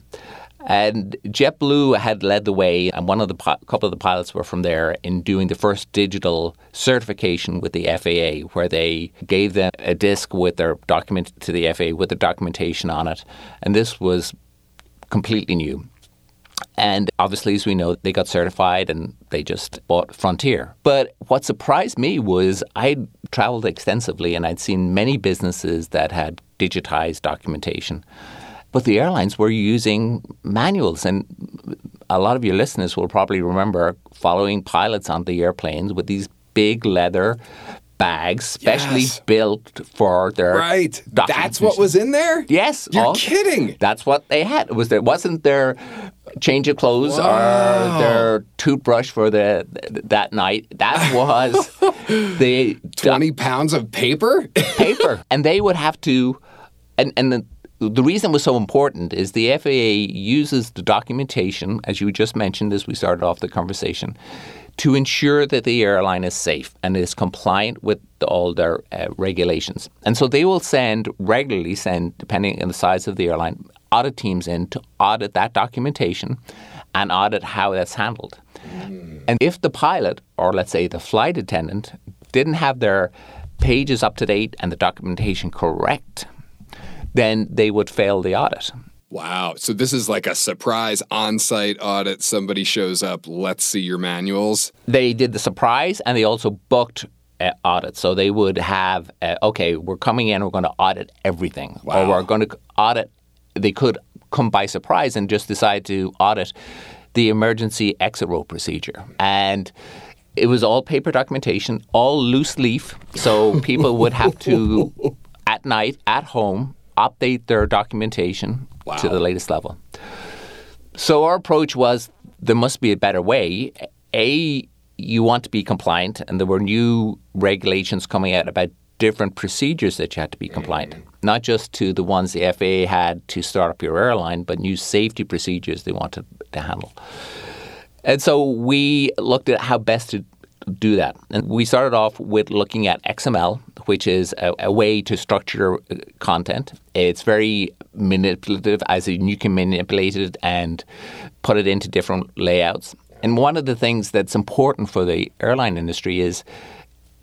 And 0.66 1.14
JetBlue 1.26 1.98
had 1.98 2.22
led 2.22 2.46
the 2.46 2.52
way, 2.52 2.90
and 2.90 3.06
one 3.06 3.20
of 3.20 3.28
the 3.28 3.34
a 3.34 3.66
couple 3.66 3.86
of 3.86 3.90
the 3.90 3.98
pilots 3.98 4.32
were 4.32 4.44
from 4.44 4.62
there 4.62 4.96
in 5.02 5.20
doing 5.20 5.48
the 5.48 5.54
first 5.54 5.92
digital 5.92 6.56
certification 6.72 7.60
with 7.60 7.72
the 7.74 7.84
FAA, 7.84 8.48
where 8.54 8.68
they 8.68 9.12
gave 9.26 9.52
them 9.52 9.70
a 9.80 9.94
disc 9.94 10.32
with 10.32 10.56
their 10.56 10.76
document 10.86 11.38
to 11.40 11.52
the 11.52 11.70
FAA 11.72 11.94
with 11.94 12.08
the 12.08 12.14
documentation 12.14 12.88
on 12.88 13.08
it, 13.08 13.24
and 13.62 13.74
this 13.74 14.00
was 14.00 14.32
completely 15.10 15.54
new. 15.54 15.86
And 16.76 17.10
obviously, 17.18 17.54
as 17.54 17.66
we 17.66 17.74
know, 17.74 17.94
they 17.96 18.12
got 18.12 18.28
certified 18.28 18.90
and 18.90 19.14
they 19.30 19.42
just 19.42 19.80
bought 19.86 20.14
Frontier. 20.14 20.74
But 20.82 21.14
what 21.28 21.44
surprised 21.44 21.98
me 21.98 22.18
was 22.18 22.64
I'd 22.76 23.06
traveled 23.30 23.64
extensively 23.64 24.34
and 24.34 24.46
I'd 24.46 24.60
seen 24.60 24.94
many 24.94 25.16
businesses 25.16 25.88
that 25.88 26.12
had 26.12 26.40
digitized 26.58 27.22
documentation. 27.22 28.04
But 28.72 28.84
the 28.84 28.98
airlines 28.98 29.38
were 29.38 29.50
using 29.50 30.24
manuals. 30.42 31.06
And 31.06 31.24
a 32.10 32.18
lot 32.18 32.36
of 32.36 32.44
your 32.44 32.56
listeners 32.56 32.96
will 32.96 33.08
probably 33.08 33.40
remember 33.40 33.96
following 34.12 34.62
pilots 34.62 35.08
on 35.08 35.24
the 35.24 35.42
airplanes 35.42 35.92
with 35.92 36.06
these 36.06 36.28
big 36.54 36.84
leather 36.84 37.36
bags 37.98 38.44
specially 38.44 39.02
yes. 39.02 39.20
built 39.20 39.80
for 39.94 40.32
their 40.32 40.54
right. 40.54 41.02
That's 41.12 41.60
what 41.60 41.78
was 41.78 41.94
in 41.94 42.10
there. 42.10 42.44
Yes, 42.48 42.88
you're 42.92 43.04
all, 43.04 43.14
kidding. 43.14 43.76
That's 43.78 44.04
what 44.04 44.28
they 44.28 44.44
had. 44.44 44.68
It 44.68 44.74
was 44.74 44.88
there 44.88 45.02
wasn't 45.02 45.42
their 45.42 45.76
change 46.40 46.68
of 46.68 46.76
clothes 46.76 47.18
wow. 47.18 47.96
or 47.96 47.98
their 47.98 48.44
toothbrush 48.56 49.10
for 49.10 49.30
the 49.30 49.66
that 50.04 50.32
night. 50.32 50.66
That 50.76 51.14
was 51.14 51.70
the 52.08 52.78
twenty 52.96 53.32
pounds 53.32 53.72
of 53.72 53.90
paper. 53.90 54.48
paper, 54.54 55.22
and 55.30 55.44
they 55.44 55.60
would 55.60 55.76
have 55.76 56.00
to, 56.02 56.40
and 56.98 57.12
and 57.16 57.32
the, 57.32 57.44
the 57.78 58.02
reason 58.02 58.30
it 58.30 58.32
was 58.32 58.42
so 58.42 58.56
important 58.56 59.12
is 59.12 59.32
the 59.32 59.56
FAA 59.58 60.12
uses 60.12 60.70
the 60.70 60.82
documentation, 60.82 61.80
as 61.84 62.00
you 62.00 62.10
just 62.12 62.36
mentioned 62.36 62.72
as 62.72 62.86
we 62.86 62.94
started 62.94 63.24
off 63.24 63.40
the 63.40 63.48
conversation, 63.48 64.16
to 64.76 64.94
ensure 64.94 65.46
that 65.46 65.64
the 65.64 65.82
airline 65.82 66.24
is 66.24 66.34
safe 66.34 66.74
and 66.82 66.96
is 66.96 67.14
compliant 67.14 67.82
with 67.82 68.00
all 68.26 68.54
their 68.54 68.82
uh, 68.92 69.06
regulations. 69.16 69.88
And 70.04 70.16
so 70.16 70.26
they 70.26 70.44
will 70.44 70.60
send, 70.60 71.08
regularly 71.18 71.74
send, 71.74 72.16
depending 72.18 72.60
on 72.60 72.68
the 72.68 72.74
size 72.74 73.06
of 73.06 73.16
the 73.16 73.28
airline, 73.28 73.64
audit 73.92 74.16
teams 74.16 74.48
in 74.48 74.66
to 74.68 74.82
audit 74.98 75.34
that 75.34 75.52
documentation 75.52 76.38
and 76.94 77.12
audit 77.12 77.44
how 77.44 77.72
that's 77.72 77.94
handled. 77.94 78.40
Mm. 78.76 79.22
And 79.28 79.38
if 79.40 79.60
the 79.60 79.70
pilot, 79.70 80.20
or 80.36 80.52
let's 80.52 80.70
say 80.70 80.88
the 80.88 81.00
flight 81.00 81.36
attendant, 81.36 81.92
didn't 82.32 82.54
have 82.54 82.80
their 82.80 83.12
pages 83.58 84.02
up 84.02 84.16
to 84.16 84.26
date 84.26 84.56
and 84.58 84.72
the 84.72 84.76
documentation 84.76 85.50
correct, 85.50 86.26
then 87.14 87.46
they 87.50 87.70
would 87.70 87.88
fail 87.88 88.22
the 88.22 88.34
audit. 88.34 88.72
Wow. 89.14 89.54
So 89.56 89.72
this 89.72 89.92
is 89.92 90.08
like 90.08 90.26
a 90.26 90.34
surprise 90.34 91.00
on 91.08 91.38
site 91.38 91.76
audit. 91.80 92.20
Somebody 92.20 92.64
shows 92.64 93.00
up, 93.00 93.28
let's 93.28 93.64
see 93.64 93.78
your 93.78 93.96
manuals. 93.96 94.72
They 94.88 95.12
did 95.12 95.32
the 95.32 95.38
surprise 95.38 96.00
and 96.00 96.18
they 96.18 96.24
also 96.24 96.50
booked 96.50 97.06
uh, 97.38 97.52
audit. 97.62 97.96
So 97.96 98.16
they 98.16 98.32
would 98.32 98.58
have, 98.58 99.12
uh, 99.22 99.36
okay, 99.40 99.76
we're 99.76 99.98
coming 99.98 100.26
in, 100.26 100.42
we're 100.42 100.50
going 100.50 100.64
to 100.64 100.74
audit 100.80 101.12
everything. 101.24 101.78
Wow. 101.84 102.02
Or 102.02 102.08
we're 102.08 102.22
going 102.24 102.40
to 102.40 102.58
audit, 102.76 103.08
they 103.54 103.70
could 103.70 103.98
come 104.32 104.50
by 104.50 104.66
surprise 104.66 105.14
and 105.14 105.30
just 105.30 105.46
decide 105.46 105.84
to 105.84 106.12
audit 106.18 106.52
the 107.12 107.28
emergency 107.28 107.94
exit 108.00 108.28
row 108.28 108.42
procedure. 108.42 109.04
And 109.20 109.70
it 110.34 110.46
was 110.46 110.64
all 110.64 110.82
paper 110.82 111.12
documentation, 111.12 111.84
all 111.92 112.20
loose 112.20 112.58
leaf. 112.58 112.96
So 113.14 113.60
people 113.60 113.96
would 113.98 114.12
have 114.12 114.36
to, 114.40 114.92
at 115.46 115.64
night, 115.64 115.98
at 116.08 116.24
home, 116.24 116.74
update 116.96 117.46
their 117.46 117.66
documentation 117.66 118.66
wow. 118.84 118.96
to 118.96 119.08
the 119.08 119.20
latest 119.20 119.50
level. 119.50 119.76
So 120.96 121.24
our 121.24 121.34
approach 121.34 121.74
was 121.74 122.10
there 122.40 122.56
must 122.56 122.80
be 122.80 122.92
a 122.92 122.96
better 122.96 123.20
way. 123.22 123.72
A, 124.14 124.68
you 124.96 125.22
want 125.22 125.44
to 125.44 125.50
be 125.50 125.64
compliant, 125.64 126.20
and 126.28 126.38
there 126.38 126.46
were 126.46 126.60
new 126.60 127.18
regulations 127.34 128.06
coming 128.06 128.34
out 128.34 128.48
about 128.48 128.70
different 128.98 129.34
procedures 129.34 129.96
that 129.96 130.14
you 130.14 130.20
had 130.20 130.30
to 130.30 130.38
be 130.38 130.48
compliant, 130.48 130.94
mm. 130.94 131.02
not 131.22 131.42
just 131.42 131.72
to 131.72 131.92
the 131.92 132.04
ones 132.04 132.32
the 132.32 132.52
FAA 132.52 132.88
had 132.88 133.26
to 133.28 133.42
start 133.42 133.70
up 133.70 133.82
your 133.82 133.98
airline, 133.98 134.44
but 134.44 134.58
new 134.58 134.76
safety 134.76 135.24
procedures 135.24 135.82
they 135.82 135.92
wanted 135.92 136.24
to 136.52 136.60
handle. 136.60 136.92
And 138.04 138.22
so 138.22 138.50
we 138.50 139.10
looked 139.18 139.48
at 139.48 139.60
how 139.60 139.78
best 139.78 140.10
to 140.10 140.24
do 140.78 140.96
that. 140.96 141.16
And 141.30 141.48
we 141.48 141.64
started 141.64 141.94
off 141.94 142.18
with 142.18 142.50
looking 142.50 142.86
at 142.86 143.02
XML, 143.04 143.60
which 143.86 144.06
is 144.06 144.34
a, 144.38 144.54
a 144.58 144.72
way 144.72 145.02
to 145.02 145.16
structure 145.16 145.74
uh, 145.74 145.96
content. 146.18 146.72
It's 146.94 147.22
very 147.22 147.70
manipulative, 147.94 148.82
as 148.86 149.08
in 149.08 149.28
you 149.28 149.36
can 149.36 149.54
manipulate 149.54 150.16
it 150.16 150.36
and 150.42 150.84
put 151.42 151.56
it 151.56 151.66
into 151.66 151.88
different 151.88 152.30
layouts. 152.38 152.94
And 153.22 153.36
one 153.36 153.56
of 153.56 153.66
the 153.66 153.76
things 153.76 154.10
that's 154.10 154.34
important 154.34 154.90
for 154.90 155.04
the 155.04 155.32
airline 155.40 155.76
industry 155.76 156.20
is 156.20 156.44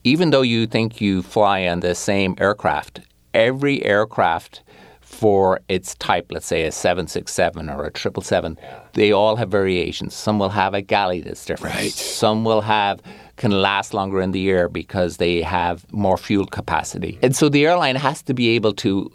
even 0.04 0.32
though 0.32 0.42
you 0.42 0.66
think 0.66 1.00
you 1.00 1.22
fly 1.22 1.68
on 1.68 1.82
the 1.82 1.94
same 1.94 2.36
aircraft, 2.40 3.02
every 3.34 3.84
aircraft 3.86 4.64
for 5.00 5.60
its 5.68 5.94
type, 5.96 6.32
let's 6.32 6.46
say 6.46 6.66
a 6.66 6.72
767 6.72 7.70
or 7.70 7.84
a 7.84 7.92
777, 7.96 8.58
they 8.94 9.12
all 9.12 9.36
have 9.36 9.50
variations. 9.50 10.16
Some 10.16 10.40
will 10.40 10.50
have 10.50 10.74
a 10.74 10.82
galley 10.82 11.22
that's 11.22 11.46
different. 11.46 11.76
Right. 11.76 11.92
Some 11.92 12.44
will 12.44 12.62
have 12.62 13.02
can 13.42 13.52
last 13.52 13.92
longer 13.94 14.22
in 14.22 14.32
the 14.32 14.50
air 14.52 14.70
because 14.70 15.18
they 15.18 15.42
have 15.42 15.92
more 15.92 16.16
fuel 16.16 16.46
capacity. 16.46 17.18
And 17.24 17.36
so 17.36 17.50
the 17.50 17.66
airline 17.66 17.96
has 17.96 18.22
to 18.24 18.36
be 18.36 18.50
able 18.50 18.74
to 18.74 19.12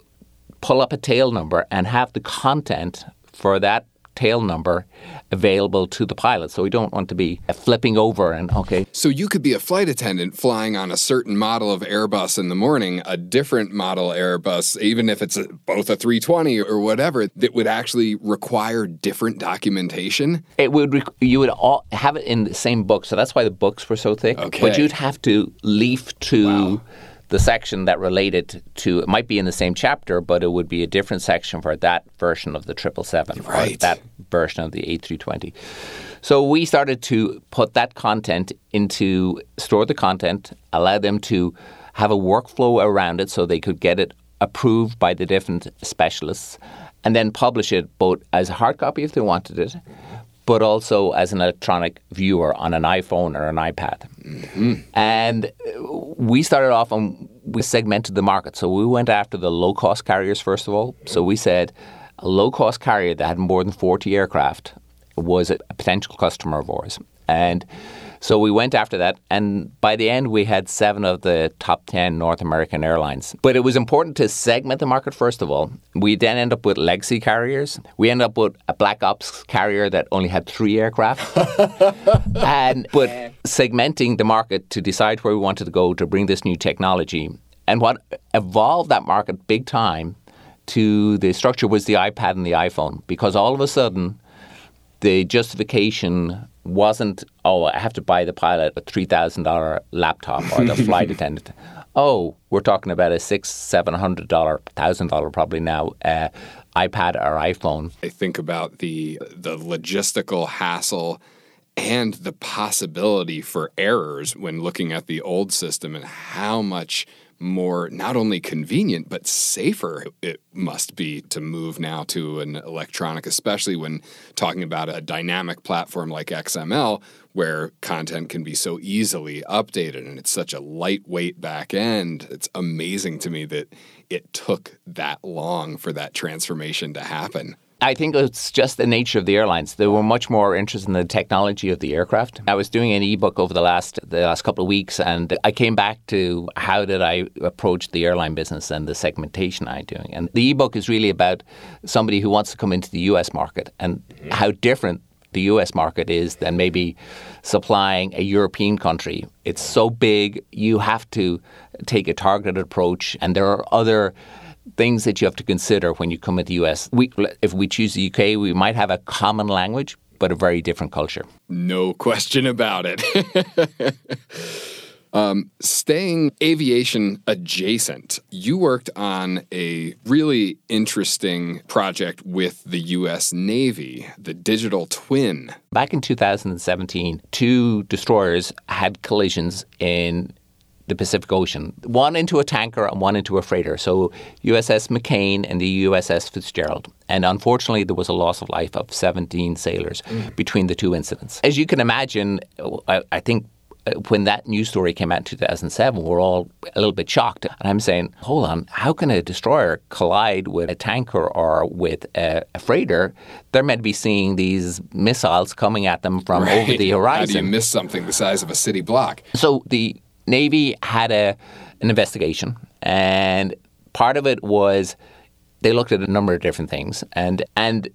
pull 0.61 0.81
up 0.81 0.93
a 0.93 0.97
tail 0.97 1.31
number 1.31 1.65
and 1.71 1.87
have 1.87 2.13
the 2.13 2.19
content 2.21 3.05
for 3.33 3.61
that 3.61 3.87
tail 4.17 4.41
number 4.41 4.87
available 5.31 5.87
to 5.87 6.05
the 6.07 6.15
pilot. 6.15 6.51
So 6.51 6.63
we 6.63 6.71
don't 6.71 6.93
want 6.93 7.09
to 7.11 7.15
be 7.15 7.41
flipping 7.55 7.97
over 7.97 8.33
and 8.33 8.51
okay. 8.53 8.87
So 8.93 9.09
you 9.09 9.29
could 9.29 9.43
be 9.43 9.53
a 9.53 9.61
flight 9.61 9.89
attendant 9.89 10.37
flying 10.37 10.77
on 10.77 10.91
a 10.91 10.97
certain 10.97 11.37
model 11.37 11.71
of 11.71 11.83
Airbus 11.83 12.39
in 12.39 12.49
the 12.49 12.55
morning, 12.55 13.03
a 13.05 13.17
different 13.17 13.73
model 13.73 14.09
Airbus, 14.11 14.81
even 14.81 15.09
if 15.09 15.23
it's 15.23 15.37
a, 15.37 15.47
both 15.67 15.91
a 15.91 15.97
320 15.97 16.61
or 16.61 16.81
whatever, 16.81 17.29
that 17.37 17.55
would 17.55 17.67
actually 17.67 18.17
require 18.17 18.87
different 18.87 19.39
documentation. 19.39 20.45
It 20.59 20.73
would 20.73 20.95
rec- 20.95 21.09
you 21.21 21.39
would 21.41 21.51
all 21.51 21.85
have 21.93 22.17
it 22.17 22.25
in 22.25 22.45
the 22.45 22.55
same 22.55 22.85
book. 22.85 23.05
So 23.05 23.17
that's 23.17 23.35
why 23.35 23.45
the 23.45 23.51
books 23.51 23.89
were 23.89 23.97
so 23.97 24.15
thick. 24.15 24.39
Okay. 24.39 24.61
But 24.61 24.79
you'd 24.79 24.93
have 24.93 25.21
to 25.23 25.53
leaf 25.63 26.19
to 26.21 26.47
Wow. 26.47 26.81
The 27.29 27.39
section 27.39 27.87
that 27.87 27.99
related 27.99 28.63
to 28.77 29.01
it 29.01 29.09
might 29.09 29.27
be 29.27 29.39
in 29.39 29.45
the 29.45 29.53
same 29.53 29.75
chapter, 29.75 30.21
but 30.21 30.43
it 30.43 30.53
would 30.53 30.69
be 30.69 30.83
a 30.83 30.87
different 30.87 31.23
section 31.23 31.61
for 31.61 31.77
that 31.77 32.05
version 32.19 32.55
of 32.55 32.67
the 32.67 32.75
triple 32.75 33.05
seven 33.05 33.41
or 33.47 33.67
that 33.81 34.01
version 34.31 34.63
of 34.63 34.73
the 34.73 34.83
A320. 34.83 35.53
So 36.23 36.43
we 36.43 36.65
started 36.65 37.03
to 37.03 37.43
put 37.51 37.75
that 37.75 37.95
content 37.95 38.53
into 38.73 39.41
store 39.59 39.87
the 39.87 39.95
content, 39.95 40.53
allow 40.73 40.99
them 40.99 41.19
to 41.21 41.55
have 41.95 42.11
a 42.11 42.17
workflow 42.17 42.85
around 42.85 43.21
it 43.21 43.31
so 43.31 43.47
they 43.47 43.61
could 43.61 43.81
get 43.81 43.99
it 43.99 44.13
approved 44.41 44.99
by 44.99 45.15
the 45.15 45.25
different 45.25 45.67
specialists 45.83 46.59
and 47.05 47.17
then 47.17 47.31
publish 47.31 47.73
it 47.73 47.89
both 47.99 48.23
as 48.33 48.51
a 48.51 48.53
hard 48.53 48.79
copy 48.79 49.03
if 49.03 49.13
they 49.13 49.21
wanted 49.21 49.59
it, 49.59 49.77
but 50.45 50.63
also 50.63 51.13
as 51.13 51.33
an 51.33 51.41
electronic 51.41 52.01
viewer 52.13 52.55
on 52.55 52.75
an 52.75 52.83
iPhone 52.83 53.39
or 53.39 53.49
an 53.49 53.57
iPad. 53.57 54.01
Mm-hmm. 54.23 54.75
And 54.95 55.53
we 56.17 56.43
started 56.43 56.73
off 56.73 56.93
and 56.93 57.29
we 57.45 57.63
segmented 57.63 58.15
the 58.15 58.23
market. 58.23 58.57
So 58.57 58.73
we 58.73 58.87
went 58.87 59.09
after 59.09 59.37
the 59.37 59.51
low 59.51 59.75
cost 59.75 60.05
carriers 60.05 60.41
first 60.41 60.67
of 60.67 60.75
all. 60.75 60.97
So 61.07 61.23
we 61.23 61.37
said 61.37 61.73
a 62.19 62.29
low 62.29 62.51
cost 62.51 62.81
carrier 62.81 63.15
that 63.15 63.27
had 63.27 63.39
more 63.39 63.63
than 63.63 63.73
40 63.73 64.17
aircraft 64.17 64.75
was 65.17 65.51
a 65.51 65.59
potential 65.77 66.17
customer 66.17 66.61
of 66.61 66.71
ours. 66.71 66.99
And 67.29 67.65
so 68.27 68.41
we 68.41 68.51
went 68.51 68.75
after 68.75 68.99
that, 68.99 69.21
and 69.31 69.71
by 69.81 69.95
the 69.95 70.11
end, 70.11 70.33
we 70.33 70.45
had 70.45 70.69
seven 70.69 71.05
of 71.05 71.21
the 71.21 71.53
top 71.61 71.87
10 71.87 72.19
North 72.19 72.41
American 72.41 72.83
airlines. 72.83 73.37
But 73.41 73.55
it 73.55 73.61
was 73.61 73.77
important 73.77 74.17
to 74.17 74.29
segment 74.29 74.81
the 74.81 74.87
market 74.87 75.15
first 75.15 75.43
of 75.43 75.49
all. 75.49 75.71
We 75.95 76.17
then 76.17 76.37
end 76.37 76.53
up 76.53 76.67
with 76.67 76.77
legacy 76.77 77.21
carriers. 77.21 77.79
We 77.99 78.11
end 78.11 78.23
up 78.23 78.37
with 78.37 78.57
a 78.67 78.75
black 78.75 79.05
ops 79.05 79.45
carrier 79.45 79.89
that 79.91 80.09
only 80.11 80.29
had 80.29 80.47
three 80.47 80.81
aircraft. 80.81 81.37
and 82.39 82.89
But 82.93 83.11
segmenting 83.45 84.19
the 84.19 84.25
market 84.25 84.71
to 84.71 84.81
decide 84.81 85.21
where 85.21 85.33
we 85.33 85.39
wanted 85.39 85.67
to 85.67 85.71
go 85.71 85.95
to 85.95 86.05
bring 86.05 86.27
this 86.27 86.45
new 86.45 86.57
technology. 86.57 87.31
And 87.69 87.81
what 87.81 88.03
evolved 88.35 88.91
that 88.91 89.07
market 89.07 89.47
big 89.47 89.67
time 89.67 90.17
to 90.75 91.17
the 91.19 91.33
structure 91.33 91.69
was 91.69 91.85
the 91.85 91.95
iPad 91.95 92.33
and 92.33 92.45
the 92.45 92.59
iPhone, 92.69 93.03
because 93.07 93.37
all 93.37 93.55
of 93.55 93.61
a 93.61 93.69
sudden, 93.69 94.19
the 94.99 95.25
justification 95.25 96.49
wasn't, 96.69 97.25
oh, 97.45 97.65
I 97.65 97.79
have 97.79 97.93
to 97.95 98.03
buy 98.03 98.25
the 98.25 98.33
pilot 98.33 98.73
a 98.77 98.81
three 98.81 99.05
thousand 99.05 99.45
dollar 99.45 99.81
laptop 99.91 100.43
or 100.59 100.65
the 100.65 100.77
flight 100.85 101.11
attendant. 101.11 101.53
Oh, 101.95 102.37
we're 102.51 102.61
talking 102.61 102.93
about 102.93 103.13
a 103.13 103.19
six, 103.19 103.49
seven 103.49 103.95
hundred 103.95 104.29
dollar, 104.29 104.61
thousand 104.77 105.09
dollar 105.09 105.31
probably 105.31 105.61
now 105.61 105.93
uh, 106.05 106.29
iPad 106.77 107.17
or 107.17 107.37
iPhone. 107.41 107.93
I 108.03 108.09
think 108.09 108.39
about 108.39 108.79
the 108.79 109.19
the 109.35 109.57
logistical 109.57 110.49
hassle 110.49 111.21
and 111.77 112.15
the 112.15 112.33
possibility 112.33 113.43
for 113.43 113.71
errors 113.77 114.35
when 114.35 114.63
looking 114.63 114.93
at 114.93 115.07
the 115.07 115.21
old 115.21 115.53
system 115.53 115.95
and 115.95 116.05
how 116.05 116.63
much 116.63 117.07
more 117.39 117.89
not 117.91 118.17
only 118.17 118.41
convenient 118.41 119.09
but 119.09 119.27
safer 119.27 120.05
it 120.23 120.41
must 120.53 120.97
be 120.97 121.21
to 121.23 121.41
move 121.41 121.79
now 121.79 122.03
to 122.05 122.41
an 122.41 122.57
electronic 122.57 123.27
especially 123.27 123.77
when 123.77 124.01
talking 124.35 124.63
about 124.63 124.89
a 124.89 125.01
dynamic 125.01 125.63
platform 125.63 126.09
like 126.09 126.29
XML 126.29 127.03
where 127.37 127.71
content 127.83 128.31
can 128.31 128.43
be 128.43 128.55
so 128.55 128.79
easily 128.81 129.43
updated 129.43 130.09
and 130.09 130.19
it's 130.19 130.31
such 130.31 130.55
a 130.55 130.61
lightweight 130.61 131.39
back 131.39 131.75
end. 131.75 132.27
It's 132.31 132.49
amazing 132.55 133.19
to 133.19 133.31
me 133.31 133.45
that 133.45 133.75
it 134.09 134.33
took 134.33 134.79
that 134.87 135.23
long 135.23 135.77
for 135.77 135.93
that 135.93 136.15
transformation 136.15 136.95
to 136.95 137.01
happen 137.01 137.57
I 137.83 137.93
think 137.93 138.15
it's 138.17 138.51
just 138.51 138.79
the 138.79 138.87
nature 138.87 139.19
of 139.19 139.27
the 139.27 139.37
airlines. 139.37 139.75
They 139.75 139.87
were 139.87 140.03
much 140.03 140.31
more 140.31 140.57
interested 140.57 140.89
in 140.89 140.95
the 140.95 141.05
technology 141.05 141.69
of 141.69 141.81
the 141.81 141.95
aircraft. 141.95 142.41
I 142.49 142.55
was 142.55 142.71
doing 142.71 142.93
an 142.93 143.03
ebook 143.03 143.39
over 143.39 143.53
the 143.53 143.61
last 143.61 144.01
the 144.03 144.23
last 144.23 144.43
couple 144.43 144.65
of 144.65 144.69
weeks, 144.69 144.99
and 144.99 145.37
I 145.45 145.53
came 145.53 145.75
back 145.75 145.99
to 146.07 146.49
how 146.57 146.87
did 146.87 147.03
I 147.03 147.27
approach 147.43 147.91
the 147.91 148.07
airline 148.07 148.35
business 148.35 148.71
and 148.71 148.89
the 148.89 148.95
segmentation 148.95 149.69
I'm 149.69 149.85
doing. 149.85 150.09
And 150.15 150.31
the 150.33 150.51
ebook 150.51 150.75
is 150.75 150.89
really 150.89 151.11
about 151.11 151.43
somebody 151.85 152.21
who 152.21 152.31
wants 152.31 152.51
to 152.53 152.57
come 152.57 152.73
into 152.73 152.91
the 152.91 153.01
U.S. 153.01 153.35
market 153.35 153.73
and 153.79 154.03
mm-hmm. 154.09 154.31
how 154.31 154.53
different 154.53 155.03
the 155.33 155.43
U.S. 155.43 155.75
market 155.75 156.09
is 156.09 156.37
than 156.37 156.57
maybe 156.57 156.97
supplying 157.43 158.15
a 158.15 158.23
European 158.23 158.79
country. 158.79 159.27
It's 159.45 159.61
so 159.61 159.91
big, 159.91 160.43
you 160.51 160.79
have 160.79 161.09
to 161.11 161.41
take 161.85 162.09
a 162.09 162.15
targeted 162.15 162.57
approach, 162.57 163.19
and 163.21 163.37
there 163.37 163.47
are 163.47 163.63
other 163.71 164.15
things 164.77 165.05
that 165.05 165.21
you 165.21 165.27
have 165.27 165.37
to 165.37 165.45
consider 165.45 165.93
when 165.95 166.11
you 166.11 166.19
come 166.19 166.39
into 166.39 166.49
the 166.49 166.55
US. 166.67 166.89
We, 166.93 167.13
if 167.43 167.53
we 167.53 167.69
choose 167.69 167.95
the 167.95 168.07
UK, 168.07 168.39
we 168.41 168.53
might 168.53 168.77
have 168.77 168.91
a 168.91 168.99
common 168.99 169.47
language, 169.49 169.97
but 170.19 170.33
a 170.33 170.35
very 170.35 170.63
different 170.63 170.93
culture. 170.93 171.25
No 171.49 171.95
question 171.95 172.47
about 172.47 172.87
it. 172.87 173.03
um, 175.13 175.51
staying 175.61 176.33
aviation 176.43 177.23
adjacent, 177.27 178.19
you 178.31 178.59
worked 178.59 178.91
on 178.97 179.47
a 179.53 179.95
really 180.05 180.59
interesting 180.69 181.63
project 181.69 182.23
with 182.25 182.63
the 182.65 182.81
U.S. 182.81 183.33
Navy, 183.33 184.07
the 184.19 184.35
digital 184.35 184.87
twin. 184.87 185.55
Back 185.73 185.93
in 185.93 186.01
2017, 186.01 187.23
two 187.31 187.83
destroyers 187.85 188.53
had 188.69 189.03
collisions 189.03 189.65
in 189.79 190.33
the 190.89 190.95
Pacific 190.95 191.31
Ocean, 191.33 191.73
one 191.85 192.17
into 192.17 192.39
a 192.39 192.45
tanker 192.45 192.87
and 192.87 193.01
one 193.01 193.17
into 193.17 193.39
a 193.39 193.43
freighter. 193.43 193.77
So 193.77 194.13
USS 194.45 194.89
McCain 194.89 195.45
and 195.49 195.61
the 195.61 195.85
USS 195.85 196.31
Fitzgerald. 196.31 196.93
And 197.09 197.25
unfortunately, 197.25 197.85
there 197.85 197.95
was 197.95 198.09
a 198.09 198.13
loss 198.13 198.43
of 198.43 198.49
life 198.49 198.77
of 198.77 198.93
17 198.93 199.57
sailors 199.57 200.03
between 200.37 200.67
the 200.67 200.75
two 200.75 200.95
incidents. 200.95 201.41
As 201.45 201.57
you 201.57 201.67
can 201.67 201.81
imagine, 201.81 202.41
I, 202.89 203.03
I 203.13 203.21
think 203.21 203.47
uh, 203.87 203.93
when 204.09 204.25
that 204.25 204.47
news 204.49 204.69
story 204.69 204.93
came 204.93 205.13
out 205.13 205.19
in 205.19 205.25
2007, 205.25 206.03
we 206.03 206.09
we're 206.09 206.21
all 206.21 206.51
a 206.75 206.81
little 206.81 206.93
bit 206.93 207.09
shocked. 207.09 207.45
And 207.45 207.69
I'm 207.69 207.81
saying, 207.81 208.15
hold 208.19 208.45
on, 208.45 208.67
how 208.71 208.93
can 208.93 209.11
a 209.11 209.23
destroyer 209.23 209.81
collide 209.91 210.49
with 210.49 210.71
a 210.71 210.75
tanker 210.75 211.29
or 211.29 211.67
with 211.67 212.07
a, 212.17 212.43
a 212.55 212.59
freighter? 212.59 213.15
They're 213.53 213.63
meant 213.63 213.81
to 213.81 213.85
be 213.85 213.93
seeing 213.93 214.37
these 214.37 214.81
missiles 214.93 215.55
coming 215.55 215.87
at 215.87 216.03
them 216.03 216.21
from 216.23 216.43
right. 216.43 216.59
over 216.59 216.77
the 216.77 216.91
horizon. 216.91 217.35
How 217.35 217.41
do 217.41 217.47
you 217.47 217.51
miss 217.51 217.69
something 217.69 218.07
the 218.07 218.13
size 218.13 218.43
of 218.43 218.51
a 218.51 218.55
city 218.55 218.81
block? 218.81 219.23
So 219.35 219.63
the 219.67 219.97
Navy 220.27 220.75
had 220.83 221.11
a 221.11 221.37
an 221.81 221.91
investigation, 221.91 222.57
and 222.83 223.55
part 223.93 224.17
of 224.17 224.27
it 224.27 224.43
was 224.43 224.97
they 225.61 225.73
looked 225.73 225.93
at 225.93 226.01
a 226.01 226.11
number 226.11 226.35
of 226.35 226.41
different 226.41 226.71
things, 226.71 227.05
and 227.13 227.45
and 227.57 227.89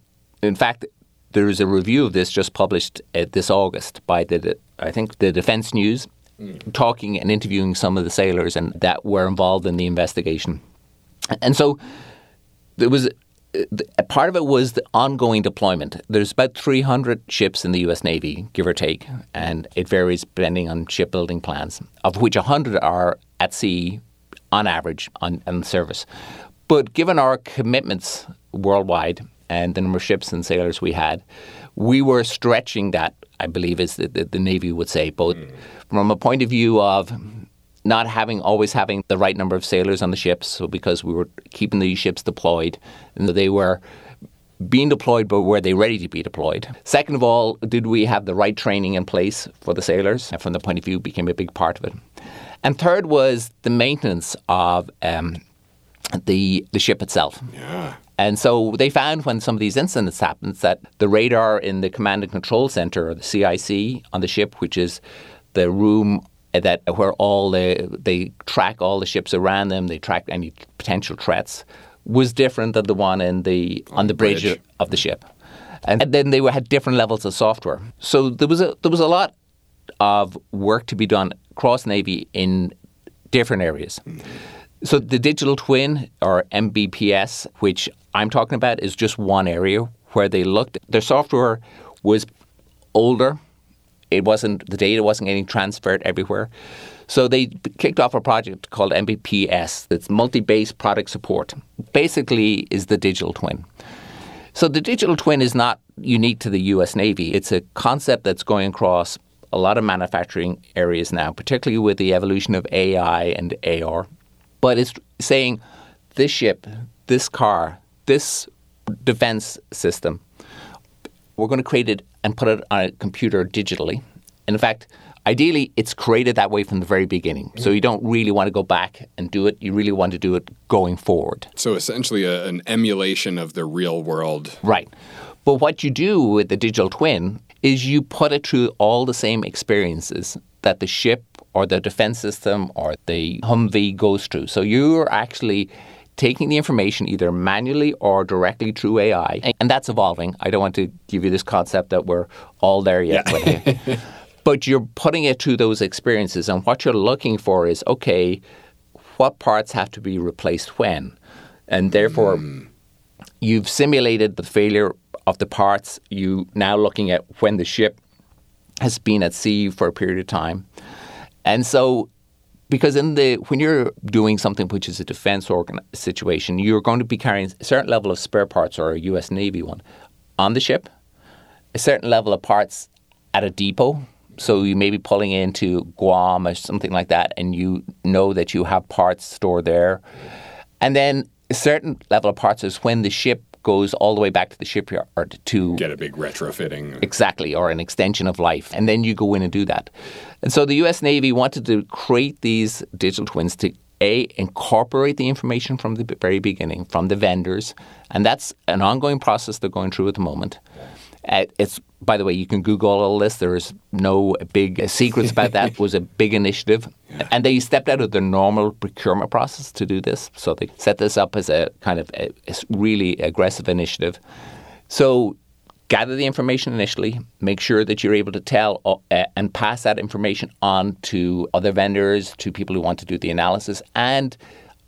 in 0.44 0.56
fact, 0.56 0.86
there 1.32 1.48
is 1.50 1.60
a 1.60 1.68
review 1.68 2.06
of 2.06 2.14
this 2.14 2.32
just 2.32 2.54
published 2.54 3.02
uh, 3.16 3.26
this 3.32 3.50
August 3.50 4.06
by 4.08 4.24
the 4.24 4.58
I 4.80 4.92
think 4.92 5.20
the 5.20 5.32
Defense 5.32 5.74
News, 5.74 6.08
mm. 6.40 6.74
talking 6.74 7.20
and 7.20 7.32
interviewing 7.32 7.76
some 7.76 7.98
of 7.98 8.04
the 8.04 8.10
sailors 8.10 8.56
and 8.56 8.74
that 8.82 9.06
were 9.06 9.28
involved 9.28 9.66
in 9.66 9.78
the 9.78 9.86
investigation, 9.86 10.62
and 11.42 11.56
so 11.56 11.80
there 12.78 12.90
was. 12.90 13.10
A 13.98 14.04
part 14.04 14.30
of 14.30 14.36
it 14.36 14.46
was 14.46 14.74
the 14.74 14.84
ongoing 14.94 15.42
deployment. 15.42 16.02
There's 16.08 16.32
about 16.32 16.56
300 16.56 17.22
ships 17.28 17.66
in 17.66 17.74
the 17.74 17.82
U.S. 17.82 18.04
Navy, 18.04 18.48
give 18.54 18.66
or 18.66 18.74
take, 18.74 19.08
and 19.34 19.68
it 19.76 19.90
varies 19.90 20.22
depending 20.22 20.70
on 20.70 20.86
shipbuilding 20.88 21.42
plans, 21.42 21.82
of 22.04 22.18
which 22.18 22.36
100 22.36 22.80
are 22.82 23.18
at 23.40 23.54
sea 23.54 24.00
on 24.52 24.68
average 24.68 25.10
on, 25.22 25.44
on 25.48 25.64
service. 25.64 26.06
But 26.68 26.94
given 26.94 27.20
our 27.20 27.38
commitments 27.38 28.26
worldwide 28.54 29.22
and 29.50 29.76
the 29.76 29.82
number 29.82 29.98
of 29.98 30.04
ships 30.04 30.32
and 30.32 30.46
sailors 30.46 30.82
we 30.82 30.94
had, 30.94 31.22
we 31.76 32.02
were 32.02 32.24
stretching 32.24 32.92
that, 32.92 33.14
I 33.42 33.48
believe, 33.48 33.80
as 33.80 33.98
the, 33.98 34.08
the, 34.08 34.26
the 34.26 34.40
Navy 34.40 34.72
would 34.72 34.90
say, 34.90 35.10
both 35.10 35.36
mm. 35.36 35.52
from 35.90 36.10
a 36.10 36.16
point 36.16 36.42
of 36.42 36.50
view 36.50 36.80
of 36.82 37.12
not 37.84 38.08
having 38.08 38.42
always 38.42 38.74
having 38.74 39.04
the 39.08 39.18
right 39.18 39.36
number 39.36 39.56
of 39.56 39.66
sailors 39.66 40.02
on 40.02 40.12
the 40.12 40.18
ships, 40.18 40.48
so 40.48 40.68
because 40.68 41.04
we 41.04 41.14
were 41.14 41.28
keeping 41.52 41.80
these 41.80 42.00
ships 42.00 42.24
deployed, 42.24 42.78
and 43.16 43.28
they 43.30 43.50
were 43.50 43.82
being 44.70 44.90
deployed, 44.90 45.28
but 45.28 45.42
were 45.42 45.62
they 45.62 45.74
ready 45.74 45.98
to 45.98 46.08
be 46.08 46.22
deployed? 46.22 46.68
Second 46.84 47.16
of 47.16 47.24
all, 47.24 47.56
did 47.68 47.88
we 47.88 48.06
have 48.06 48.26
the 48.26 48.36
right 48.36 48.56
training 48.56 48.94
in 48.94 49.06
place 49.06 49.48
for 49.62 49.74
the 49.74 49.82
sailors? 49.82 50.32
And 50.32 50.42
from 50.42 50.54
the 50.54 50.60
point 50.60 50.78
of 50.78 50.86
view, 50.86 51.00
became 51.00 51.28
a 51.28 51.34
big 51.34 51.54
part 51.54 51.80
of 51.80 51.86
it. 51.86 51.94
And 52.64 52.78
third 52.78 53.08
was 53.08 53.52
the 53.64 53.72
maintenance 53.72 54.36
of 54.48 54.90
um, 55.02 55.38
the 56.26 56.66
the 56.72 56.80
ship 56.80 57.02
itself. 57.02 57.42
Yeah. 57.54 57.96
And 58.18 58.38
so 58.38 58.76
they 58.78 58.92
found 58.92 59.26
when 59.26 59.40
some 59.40 59.56
of 59.56 59.60
these 59.60 59.76
incidents 59.76 60.20
happened 60.20 60.56
that 60.58 60.80
the 61.00 61.10
radar 61.10 61.58
in 61.58 61.82
the 61.82 61.90
command 61.90 62.24
and 62.24 62.32
control 62.32 62.70
center, 62.70 63.10
or 63.10 63.16
the 63.16 63.24
CIC, 63.24 64.04
on 64.14 64.22
the 64.22 64.28
ship, 64.28 64.62
which 64.62 64.78
is 64.78 65.02
the 65.54 65.72
room 65.72 66.24
that 66.54 66.82
where 66.96 67.14
all 67.14 67.52
the 67.52 67.88
they 67.92 68.32
track 68.46 68.82
all 68.82 69.00
the 69.00 69.06
ships 69.06 69.34
around 69.34 69.70
them, 69.70 69.88
they 69.88 70.00
track 70.00 70.26
any 70.28 70.54
potential 70.78 71.16
threats, 71.16 71.66
was 72.06 72.34
different 72.34 72.74
than 72.74 72.86
the 72.86 72.94
one 72.94 73.22
in 73.22 73.44
the 73.44 73.86
on, 73.92 74.00
on 74.00 74.08
the 74.08 74.14
bridge, 74.14 74.44
bridge, 74.44 74.60
of 74.80 74.92
the 74.92 74.98
ship. 74.98 75.26
And 75.84 76.14
then 76.14 76.30
they 76.30 76.40
had 76.52 76.70
different 76.70 76.98
levels 76.98 77.26
of 77.26 77.34
software. 77.34 77.82
So 78.00 78.30
there 78.30 78.48
was 78.48 78.62
a 78.62 78.76
there 78.82 78.92
was 78.92 79.00
a 79.00 79.08
lot 79.08 79.36
of 80.00 80.38
work 80.52 80.86
to 80.88 80.96
be 80.96 81.06
done 81.06 81.32
across 81.52 81.86
Navy 81.86 82.28
in 82.34 82.74
different 83.32 83.64
areas. 83.64 84.00
Mm-hmm. 84.06 84.20
So 84.84 85.00
the 85.00 85.20
digital 85.20 85.56
twin 85.56 86.10
or 86.22 86.44
MBPS, 86.52 87.48
which 87.60 87.88
I'm 88.14 88.30
talking 88.30 88.56
about, 88.56 88.80
is 88.80 88.96
just 88.96 89.18
one 89.18 89.48
area 89.48 89.88
where 90.14 90.28
they 90.28 90.44
looked. 90.44 90.80
Their 90.90 91.02
software 91.02 91.60
was 92.04 92.26
older. 92.94 93.40
It 94.12 94.26
wasn't 94.26 94.70
the 94.70 94.78
data 94.78 95.02
wasn't 95.04 95.28
getting 95.28 95.46
transferred 95.46 96.02
everywhere. 96.04 96.50
So 97.08 97.28
they 97.28 97.48
kicked 97.78 98.00
off 98.00 98.14
a 98.14 98.22
project 98.22 98.70
called 98.70 98.92
MBPS. 98.94 99.88
That's 99.88 100.10
model-based 100.10 100.78
product 100.78 101.10
support. 101.10 101.54
Basically, 101.92 102.68
is 102.72 102.86
the 102.86 102.98
digital 102.98 103.34
twin. 103.34 103.66
So 104.54 104.68
the 104.68 104.82
digital 104.82 105.16
twin 105.16 105.42
is 105.42 105.56
not 105.56 105.80
unique 105.98 106.40
to 106.40 106.50
the 106.50 106.62
U.S. 106.74 106.96
Navy. 106.96 107.34
It's 107.34 107.52
a 107.52 107.62
concept 107.74 108.24
that's 108.24 108.44
going 108.44 108.70
across 108.70 109.18
a 109.54 109.58
lot 109.58 109.78
of 109.78 109.84
manufacturing 109.84 110.64
areas 110.76 111.12
now, 111.12 111.32
particularly 111.32 111.80
with 111.80 111.98
the 111.98 112.14
evolution 112.14 112.56
of 112.56 112.66
AI 112.72 113.24
and 113.24 113.56
AR. 113.66 114.08
But 114.62 114.78
it's 114.78 114.94
saying 115.20 115.62
this 116.16 116.32
ship, 116.32 116.68
this 117.08 117.28
car, 117.28 117.78
this 118.06 118.48
defense 119.04 119.58
system, 119.72 120.22
we're 121.38 121.48
going 121.48 121.60
to 121.60 121.64
create 121.64 121.90
it 121.90 122.06
and 122.24 122.36
put 122.36 122.48
it 122.48 122.64
on 122.72 122.80
a 122.82 122.92
computer 122.92 123.46
digitally. 123.46 124.02
And 124.48 124.56
in 124.56 124.60
fact, 124.60 124.88
ideally, 125.26 125.72
it's 125.76 125.94
created 125.94 126.36
that 126.36 126.52
way 126.52 126.64
from 126.64 126.80
the 126.80 126.86
very 126.86 127.06
beginning. 127.06 127.52
So 127.58 127.70
mm. 127.70 127.76
you 127.76 127.82
don't 127.82 128.04
really 128.04 128.32
want 128.32 128.48
to 128.48 128.52
go 128.52 128.64
back 128.64 129.08
and 129.18 129.30
do 129.30 129.48
it. 129.48 129.58
You 129.62 129.74
really 129.74 129.92
want 129.92 130.12
to 130.14 130.20
do 130.20 130.36
it 130.36 130.50
going 130.68 130.98
forward. 130.98 131.48
So 131.56 131.76
essentially, 131.76 132.24
a, 132.24 132.46
an 132.48 132.62
emulation 132.68 133.38
of 133.38 133.54
the 133.54 133.66
real 133.66 134.04
world. 134.04 134.58
Right. 134.64 134.90
But 135.46 135.56
what 135.56 135.84
you 135.84 135.90
do 135.90 136.22
with 136.22 136.50
the 136.50 136.58
digital 136.58 136.90
twin 136.90 137.40
is 137.64 137.86
you 137.86 138.02
put 138.02 138.32
it 138.32 138.46
through 138.46 138.70
all 138.78 139.06
the 139.06 139.14
same 139.14 139.44
experiences 139.44 140.38
that 140.62 140.80
the 140.80 140.88
ship 140.88 141.24
or 141.54 141.66
the 141.66 141.80
defense 141.80 142.20
system 142.20 142.72
or 142.76 142.96
the 143.08 143.40
Humvee 143.44 143.96
goes 143.96 144.28
through. 144.28 144.48
So 144.48 144.62
you're 144.62 145.12
actually 145.12 145.70
taking 146.18 146.50
the 146.50 146.58
information 146.58 147.08
either 147.08 147.32
manually 147.32 147.94
or 147.94 148.24
directly 148.24 148.72
through 148.72 149.00
AI, 149.00 149.54
and 149.60 149.70
that's 149.70 149.90
evolving. 149.90 150.36
I 150.40 150.50
don't 150.50 150.62
want 150.62 150.76
to 150.76 150.92
give 151.08 151.24
you 151.24 151.30
this 151.30 151.44
concept 151.44 151.90
that 151.90 152.06
we're 152.06 152.28
all 152.60 152.82
there 152.82 153.02
yet. 153.02 153.26
Yeah. 153.32 153.78
But, 153.86 154.00
but 154.44 154.68
you're 154.68 154.88
putting 154.96 155.24
it 155.24 155.42
through 155.42 155.58
those 155.58 155.82
experiences, 155.82 156.50
and 156.50 156.66
what 156.66 156.86
you're 156.86 156.94
looking 156.94 157.38
for 157.38 157.68
is 157.68 157.84
okay, 157.88 158.42
what 159.18 159.40
parts 159.40 159.72
have 159.72 159.92
to 159.92 160.02
be 160.02 160.18
replaced 160.18 160.80
when? 160.80 161.18
And 161.68 161.92
therefore, 161.92 162.38
mm. 162.38 162.68
you've 163.40 163.70
simulated 163.70 164.36
the 164.36 164.44
failure 164.44 164.96
of 165.28 165.38
the 165.38 165.46
parts. 165.46 166.00
You 166.10 166.48
now 166.56 166.76
looking 166.76 167.12
at 167.12 167.24
when 167.40 167.58
the 167.58 167.66
ship 167.66 168.00
has 168.82 168.98
been 168.98 169.24
at 169.24 169.34
sea 169.34 169.70
for 169.70 169.88
a 169.88 169.94
period 169.94 170.20
of 170.20 170.28
time. 170.28 170.66
And 171.46 171.66
so, 171.66 172.10
because 172.72 172.96
in 172.96 173.16
the 173.16 173.36
when 173.50 173.60
you're 173.60 173.92
doing 174.06 174.38
something 174.38 174.70
which 174.70 174.88
is 174.88 175.00
a 175.00 175.04
defense 175.04 175.50
organ 175.50 175.80
situation, 175.94 176.58
you're 176.58 176.82
going 176.82 177.00
to 177.00 177.06
be 177.06 177.18
carrying 177.18 177.52
a 177.60 177.64
certain 177.64 177.90
level 177.90 178.10
of 178.10 178.18
spare 178.18 178.46
parts 178.48 178.80
or 178.80 178.92
a 178.92 179.00
U.S. 179.12 179.30
Navy 179.30 179.62
one 179.62 179.84
on 180.40 180.54
the 180.54 180.62
ship, 180.62 180.90
a 181.76 181.80
certain 181.80 182.10
level 182.10 182.34
of 182.34 182.42
parts 182.42 182.90
at 183.34 183.44
a 183.44 183.50
depot. 183.50 184.02
So 184.38 184.64
you 184.64 184.78
may 184.78 184.90
be 184.90 184.98
pulling 184.98 185.32
into 185.32 185.84
Guam 185.98 186.48
or 186.48 186.56
something 186.56 186.92
like 186.92 187.10
that, 187.10 187.34
and 187.36 187.54
you 187.54 187.84
know 188.06 188.34
that 188.34 188.54
you 188.54 188.64
have 188.64 188.88
parts 188.88 189.26
stored 189.26 189.66
there. 189.66 190.02
And 190.80 190.96
then 190.96 191.30
a 191.50 191.54
certain 191.54 192.02
level 192.10 192.30
of 192.30 192.38
parts 192.38 192.64
is 192.64 192.78
when 192.78 193.02
the 193.02 193.10
ship 193.10 193.51
goes 193.64 193.94
all 193.96 194.16
the 194.16 194.22
way 194.22 194.30
back 194.30 194.50
to 194.50 194.58
the 194.58 194.66
shipyard 194.66 195.40
to 195.46 195.76
get 195.76 195.92
a 195.92 195.98
big 195.98 196.14
retrofitting. 196.14 197.02
Exactly, 197.04 197.54
or 197.56 197.70
an 197.70 197.80
extension 197.80 198.28
of 198.28 198.40
life. 198.40 198.72
And 198.74 198.88
then 198.88 199.04
you 199.04 199.14
go 199.14 199.34
in 199.34 199.42
and 199.42 199.52
do 199.52 199.66
that. 199.66 199.90
And 200.42 200.52
so 200.52 200.66
the 200.66 200.76
US 200.86 201.02
Navy 201.02 201.32
wanted 201.32 201.66
to 201.68 201.84
create 201.86 202.42
these 202.42 202.84
digital 202.98 203.26
twins 203.26 203.56
to 203.58 203.74
a 204.02 204.28
incorporate 204.36 205.18
the 205.18 205.30
information 205.30 205.78
from 205.78 205.96
the 205.96 206.18
very 206.20 206.40
beginning 206.40 206.86
from 206.86 207.08
the 207.08 207.16
vendors, 207.16 207.76
and 208.10 208.26
that's 208.26 208.54
an 208.68 208.82
ongoing 208.82 209.20
process 209.20 209.60
they're 209.60 209.70
going 209.70 209.92
through 209.92 210.08
at 210.08 210.16
the 210.16 210.22
moment. 210.22 210.60
Uh, 211.30 211.46
it's 211.60 211.80
by 212.02 212.18
the 212.18 212.26
way, 212.26 212.34
you 212.34 212.48
can 212.48 212.62
Google 212.62 212.90
all 212.90 213.20
this. 213.20 213.38
There's 213.38 213.74
no 213.92 214.36
big 214.54 214.90
secrets 214.90 215.32
about 215.32 215.52
that. 215.52 215.72
It 215.72 215.80
was 215.80 215.94
a 215.94 216.02
big 216.02 216.34
initiative, 216.34 216.88
yeah. 217.10 217.28
and 217.32 217.46
they 217.46 217.60
stepped 217.60 217.88
out 217.88 218.02
of 218.02 218.12
their 218.12 218.22
normal 218.22 218.72
procurement 218.72 219.32
process 219.32 219.72
to 219.74 219.86
do 219.86 220.02
this. 220.02 220.32
So 220.36 220.54
they 220.56 220.70
set 220.78 220.98
this 220.98 221.16
up 221.18 221.36
as 221.36 221.50
a 221.50 221.70
kind 221.82 222.00
of 222.00 222.10
a, 222.14 222.32
a 222.48 222.56
really 222.70 223.14
aggressive 223.18 223.70
initiative. 223.70 224.20
So 224.88 225.38
gather 225.88 226.16
the 226.16 226.26
information 226.26 226.74
initially, 226.74 227.20
make 227.40 227.60
sure 227.60 227.86
that 227.86 228.04
you're 228.04 228.16
able 228.16 228.32
to 228.32 228.40
tell 228.40 228.82
uh, 228.86 229.26
and 229.36 229.54
pass 229.54 229.84
that 229.84 230.00
information 230.00 230.50
on 230.62 230.96
to 231.04 231.48
other 231.54 231.72
vendors, 231.72 232.34
to 232.38 232.52
people 232.52 232.76
who 232.76 232.82
want 232.82 232.98
to 233.00 233.06
do 233.06 233.18
the 233.18 233.30
analysis, 233.30 233.82
and 233.96 234.36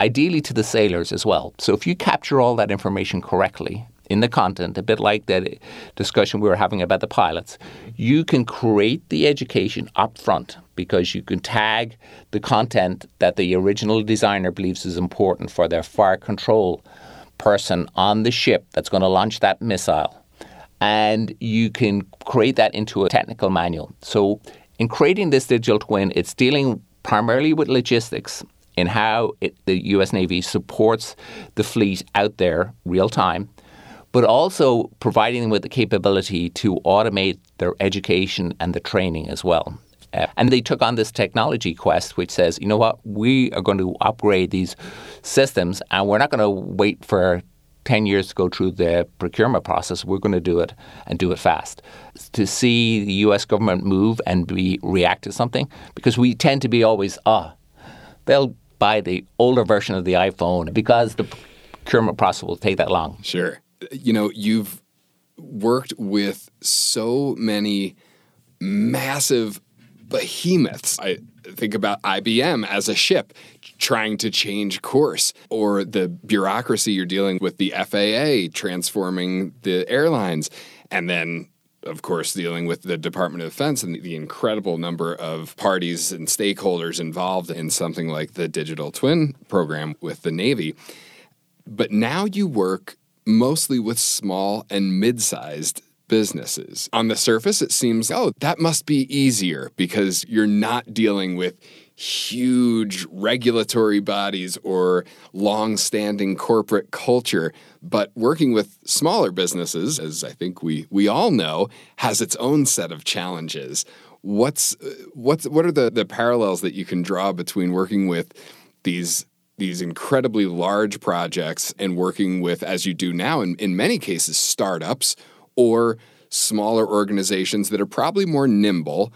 ideally 0.01 0.41
to 0.41 0.53
the 0.53 0.63
sailors 0.63 1.11
as 1.11 1.25
well. 1.25 1.53
So 1.59 1.73
if 1.73 1.85
you 1.85 1.95
capture 1.95 2.41
all 2.41 2.55
that 2.55 2.71
information 2.71 3.21
correctly 3.21 3.85
in 4.09 4.19
the 4.19 4.27
content, 4.27 4.77
a 4.77 4.83
bit 4.83 4.99
like 4.99 5.25
that 5.27 5.57
discussion 5.95 6.39
we 6.39 6.49
were 6.49 6.55
having 6.55 6.81
about 6.81 6.99
the 6.99 7.07
pilots, 7.07 7.57
you 7.95 8.25
can 8.25 8.45
create 8.45 9.07
the 9.09 9.27
education 9.27 9.89
up 9.95 10.17
front 10.17 10.57
because 10.75 11.15
you 11.15 11.21
can 11.21 11.39
tag 11.39 11.95
the 12.31 12.39
content 12.39 13.05
that 13.19 13.35
the 13.35 13.55
original 13.55 14.03
designer 14.03 14.51
believes 14.51 14.85
is 14.85 14.97
important 14.97 15.51
for 15.51 15.67
their 15.67 15.83
fire 15.83 16.17
control 16.17 16.83
person 17.37 17.87
on 17.95 18.23
the 18.23 18.31
ship 18.31 18.65
that's 18.73 18.89
going 18.89 19.01
to 19.01 19.07
launch 19.07 19.39
that 19.39 19.61
missile. 19.61 20.15
And 20.81 21.33
you 21.39 21.69
can 21.69 22.01
create 22.25 22.57
that 22.57 22.73
into 22.75 23.05
a 23.05 23.09
technical 23.09 23.49
manual. 23.49 23.93
So, 24.01 24.41
in 24.79 24.89
creating 24.89 25.29
this 25.29 25.47
digital 25.47 25.79
twin, 25.79 26.11
it's 26.15 26.33
dealing 26.33 26.81
primarily 27.03 27.53
with 27.53 27.69
logistics 27.69 28.43
in 28.75 28.87
how 28.87 29.33
it, 29.39 29.55
the 29.65 29.85
US 29.95 30.11
Navy 30.11 30.41
supports 30.41 31.15
the 31.55 31.63
fleet 31.63 32.03
out 32.15 32.37
there 32.37 32.73
real 32.85 33.07
time 33.07 33.49
but 34.13 34.23
also 34.23 34.89
providing 35.01 35.41
them 35.41 35.49
with 35.49 35.63
the 35.63 35.69
capability 35.69 36.49
to 36.51 36.75
automate 36.85 37.39
their 37.57 37.73
education 37.81 38.53
and 38.61 38.73
the 38.73 38.79
training 38.79 39.27
as 39.27 39.43
well. 39.43 39.77
Uh, 40.13 40.27
and 40.37 40.49
they 40.49 40.61
took 40.61 40.81
on 40.83 40.95
this 40.95 41.11
technology 41.11 41.73
quest, 41.73 42.15
which 42.15 42.29
says, 42.29 42.59
you 42.61 42.67
know 42.67 42.77
what, 42.77 43.05
we 43.05 43.51
are 43.51 43.61
going 43.61 43.79
to 43.79 43.95
upgrade 44.01 44.51
these 44.51 44.75
systems 45.23 45.81
and 45.89 46.07
we're 46.07 46.19
not 46.19 46.29
going 46.29 46.39
to 46.39 46.49
wait 46.49 47.03
for 47.03 47.41
10 47.85 48.05
years 48.05 48.29
to 48.29 48.35
go 48.35 48.47
through 48.47 48.71
the 48.71 49.07
procurement 49.17 49.63
process. 49.63 50.05
We're 50.05 50.19
going 50.19 50.33
to 50.33 50.39
do 50.39 50.59
it 50.59 50.73
and 51.07 51.17
do 51.17 51.31
it 51.31 51.39
fast. 51.39 51.81
To 52.33 52.45
see 52.45 53.03
the 53.03 53.13
US 53.13 53.45
government 53.45 53.83
move 53.83 54.21
and 54.27 54.45
be 54.45 54.79
react 54.83 55.23
to 55.23 55.31
something, 55.31 55.67
because 55.95 56.19
we 56.19 56.35
tend 56.35 56.61
to 56.61 56.69
be 56.69 56.83
always, 56.83 57.17
ah, 57.25 57.55
they'll 58.25 58.55
buy 58.77 59.01
the 59.01 59.25
older 59.39 59.65
version 59.65 59.95
of 59.95 60.05
the 60.05 60.13
iPhone 60.13 60.71
because 60.71 61.15
the 61.15 61.23
procurement 61.23 62.19
process 62.19 62.43
will 62.43 62.57
take 62.57 62.77
that 62.77 62.91
long. 62.91 63.17
Sure. 63.23 63.59
You 63.91 64.13
know, 64.13 64.31
you've 64.33 64.81
worked 65.37 65.93
with 65.97 66.49
so 66.61 67.35
many 67.37 67.95
massive 68.59 69.61
behemoths. 70.07 70.99
I 70.99 71.17
think 71.43 71.73
about 71.73 72.01
IBM 72.03 72.67
as 72.67 72.87
a 72.87 72.95
ship 72.95 73.33
trying 73.77 74.17
to 74.17 74.29
change 74.29 74.81
course, 74.81 75.33
or 75.49 75.83
the 75.83 76.07
bureaucracy 76.07 76.93
you're 76.93 77.05
dealing 77.05 77.39
with 77.41 77.57
the 77.57 77.71
FAA 77.71 78.51
transforming 78.53 79.53
the 79.63 79.89
airlines, 79.89 80.49
and 80.91 81.09
then 81.09 81.49
of 81.85 82.01
course, 82.01 82.33
dealing 82.33 82.65
with 82.65 82.83
the 82.83 82.97
Department 82.97 83.43
of 83.43 83.49
Defense 83.49 83.83
and 83.83 84.01
the 84.01 84.15
incredible 84.15 84.77
number 84.77 85.13
of 85.15 85.55
parties 85.57 86.11
and 86.11 86.27
stakeholders 86.27 86.99
involved 86.99 87.49
in 87.49 87.69
something 87.69 88.07
like 88.07 88.33
the 88.33 88.47
digital 88.47 88.91
twin 88.91 89.35
program 89.47 89.95
with 90.01 90.21
the 90.21 90.31
Navy. 90.31 90.75
But 91.67 91.91
now 91.91 92.25
you 92.25 92.47
work 92.47 92.97
mostly 93.25 93.79
with 93.79 93.99
small 93.99 94.65
and 94.69 94.99
mid 94.99 95.21
sized 95.21 95.81
businesses. 96.07 96.89
On 96.93 97.07
the 97.07 97.15
surface, 97.15 97.61
it 97.61 97.71
seems, 97.71 98.11
oh, 98.11 98.33
that 98.39 98.59
must 98.59 98.85
be 98.85 99.11
easier 99.15 99.71
because 99.75 100.25
you're 100.27 100.45
not 100.45 100.93
dealing 100.93 101.35
with 101.35 101.55
huge 101.95 103.05
regulatory 103.09 103.99
bodies 103.99 104.57
or 104.63 105.05
long 105.31 105.77
standing 105.77 106.35
corporate 106.35 106.91
culture. 106.91 107.53
But 107.81 108.11
working 108.15 108.53
with 108.53 108.77
smaller 108.85 109.31
businesses, 109.31 109.99
as 109.99 110.23
I 110.23 110.31
think 110.31 110.61
we, 110.61 110.87
we 110.89 111.07
all 111.07 111.31
know, 111.31 111.67
has 111.97 112.21
its 112.21 112.35
own 112.37 112.65
set 112.65 112.91
of 112.91 113.03
challenges. 113.03 113.85
What's, 114.21 114.75
uh, 114.75 114.93
what's, 115.13 115.47
what 115.47 115.65
are 115.65 115.71
the, 115.71 115.89
the 115.89 116.05
parallels 116.05 116.61
that 116.61 116.73
you 116.73 116.85
can 116.85 117.01
draw 117.01 117.33
between 117.33 117.71
working 117.71 118.07
with 118.07 118.33
these 118.83 119.25
these 119.57 119.81
incredibly 119.81 120.45
large 120.45 120.99
projects 120.99 121.73
and 121.77 121.95
working 121.95 122.41
with, 122.41 122.63
as 122.63 122.85
you 122.85 122.93
do 122.93 123.13
now, 123.13 123.41
in, 123.41 123.55
in 123.55 123.75
many 123.75 123.99
cases, 123.99 124.37
startups 124.37 125.15
or 125.55 125.97
smaller 126.29 126.87
organizations 126.87 127.69
that 127.69 127.79
are 127.79 127.85
probably 127.85 128.25
more 128.25 128.47
nimble, 128.47 129.13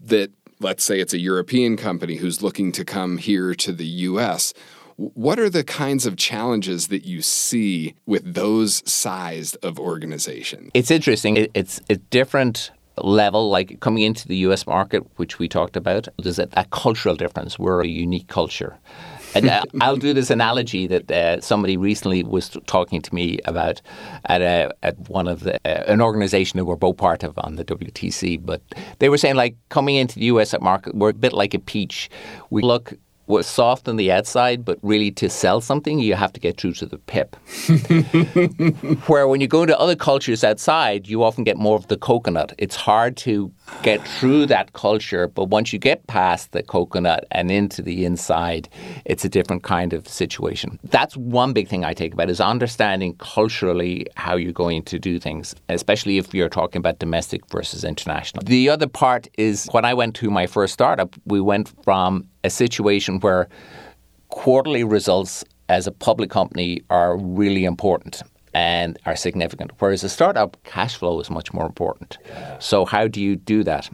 that 0.00 0.30
let's 0.60 0.84
say 0.84 1.00
it's 1.00 1.14
a 1.14 1.18
European 1.18 1.76
company 1.76 2.16
who's 2.16 2.42
looking 2.42 2.72
to 2.72 2.84
come 2.84 3.18
here 3.18 3.54
to 3.54 3.72
the 3.72 3.86
US. 3.86 4.52
What 4.96 5.38
are 5.38 5.50
the 5.50 5.64
kinds 5.64 6.06
of 6.06 6.16
challenges 6.16 6.88
that 6.88 7.04
you 7.04 7.22
see 7.22 7.94
with 8.06 8.34
those 8.34 8.88
sized 8.90 9.56
of 9.62 9.78
organizations? 9.78 10.70
It's 10.74 10.90
interesting. 10.90 11.48
It's 11.54 11.80
a 11.88 11.96
different 11.96 12.70
level, 12.98 13.48
like 13.48 13.80
coming 13.80 14.04
into 14.04 14.28
the 14.28 14.36
US 14.36 14.66
market, 14.66 15.04
which 15.16 15.38
we 15.38 15.48
talked 15.48 15.76
about, 15.76 16.08
there's 16.18 16.38
a, 16.38 16.48
a 16.52 16.64
cultural 16.66 17.16
difference. 17.16 17.58
We're 17.58 17.82
a 17.82 17.88
unique 17.88 18.28
culture. 18.28 18.78
And 19.34 19.48
uh, 19.48 19.62
I'll 19.80 19.96
do 19.96 20.12
this 20.12 20.30
analogy 20.30 20.86
that 20.86 21.10
uh, 21.10 21.40
somebody 21.40 21.76
recently 21.76 22.22
was 22.22 22.50
talking 22.66 23.00
to 23.02 23.14
me 23.14 23.38
about 23.44 23.80
at, 24.26 24.42
a, 24.42 24.72
at 24.82 24.98
one 25.08 25.28
of 25.28 25.40
the, 25.40 25.56
uh, 25.64 25.84
an 25.92 26.00
organization 26.00 26.58
that 26.58 26.64
we're 26.64 26.76
both 26.76 26.96
part 26.96 27.22
of 27.22 27.38
on 27.38 27.56
the 27.56 27.64
WTC. 27.64 28.44
But 28.44 28.62
they 28.98 29.08
were 29.08 29.18
saying, 29.18 29.36
like, 29.36 29.56
coming 29.68 29.96
into 29.96 30.18
the 30.18 30.26
US 30.26 30.54
market, 30.60 30.94
we're 30.94 31.10
a 31.10 31.14
bit 31.14 31.32
like 31.32 31.54
a 31.54 31.58
peach. 31.58 32.10
We 32.50 32.62
look 32.62 32.94
was 33.26 33.46
soft 33.46 33.88
on 33.88 33.96
the 33.96 34.10
outside, 34.10 34.64
but 34.64 34.78
really 34.82 35.10
to 35.12 35.30
sell 35.30 35.60
something, 35.60 35.98
you 35.98 36.14
have 36.14 36.32
to 36.32 36.40
get 36.40 36.60
through 36.60 36.72
to 36.72 36.86
the 36.86 36.98
pip. 36.98 37.36
Where 39.08 39.28
when 39.28 39.40
you 39.40 39.46
go 39.46 39.62
into 39.62 39.78
other 39.78 39.96
cultures 39.96 40.42
outside, 40.42 41.08
you 41.08 41.22
often 41.22 41.44
get 41.44 41.56
more 41.56 41.76
of 41.76 41.86
the 41.86 41.96
coconut. 41.96 42.52
It's 42.58 42.76
hard 42.76 43.16
to 43.18 43.52
get 43.82 44.06
through 44.06 44.46
that 44.46 44.72
culture, 44.72 45.28
but 45.28 45.46
once 45.46 45.72
you 45.72 45.78
get 45.78 46.06
past 46.06 46.52
the 46.52 46.62
coconut 46.62 47.24
and 47.30 47.50
into 47.50 47.82
the 47.82 48.04
inside, 48.04 48.68
it's 49.04 49.24
a 49.24 49.28
different 49.28 49.62
kind 49.62 49.92
of 49.92 50.06
situation. 50.06 50.78
That's 50.84 51.16
one 51.16 51.52
big 51.52 51.68
thing 51.68 51.84
I 51.84 51.94
take 51.94 52.12
about 52.12 52.30
is 52.30 52.40
understanding 52.40 53.14
culturally 53.16 54.06
how 54.16 54.36
you're 54.36 54.52
going 54.52 54.82
to 54.84 54.98
do 54.98 55.18
things, 55.18 55.54
especially 55.68 56.18
if 56.18 56.32
you're 56.34 56.48
talking 56.48 56.78
about 56.78 56.98
domestic 56.98 57.48
versus 57.50 57.84
international. 57.84 58.42
The 58.44 58.68
other 58.68 58.86
part 58.86 59.28
is 59.38 59.68
when 59.72 59.84
I 59.84 59.94
went 59.94 60.14
to 60.16 60.30
my 60.30 60.46
first 60.46 60.72
startup, 60.72 61.16
we 61.24 61.40
went 61.40 61.72
from 61.82 62.26
a 62.44 62.50
situation 62.50 63.20
where 63.20 63.48
quarterly 64.28 64.84
results 64.84 65.44
as 65.68 65.86
a 65.86 65.92
public 65.92 66.30
company 66.30 66.82
are 66.90 67.16
really 67.16 67.64
important 67.64 68.22
and 68.54 68.98
are 69.06 69.16
significant, 69.16 69.70
whereas 69.78 70.04
a 70.04 70.08
startup 70.08 70.56
cash 70.64 70.96
flow 70.96 71.20
is 71.20 71.30
much 71.30 71.52
more 71.52 71.66
important. 71.66 72.18
So, 72.58 72.84
how 72.84 73.08
do 73.08 73.20
you 73.20 73.36
do 73.36 73.64
that? 73.64 73.88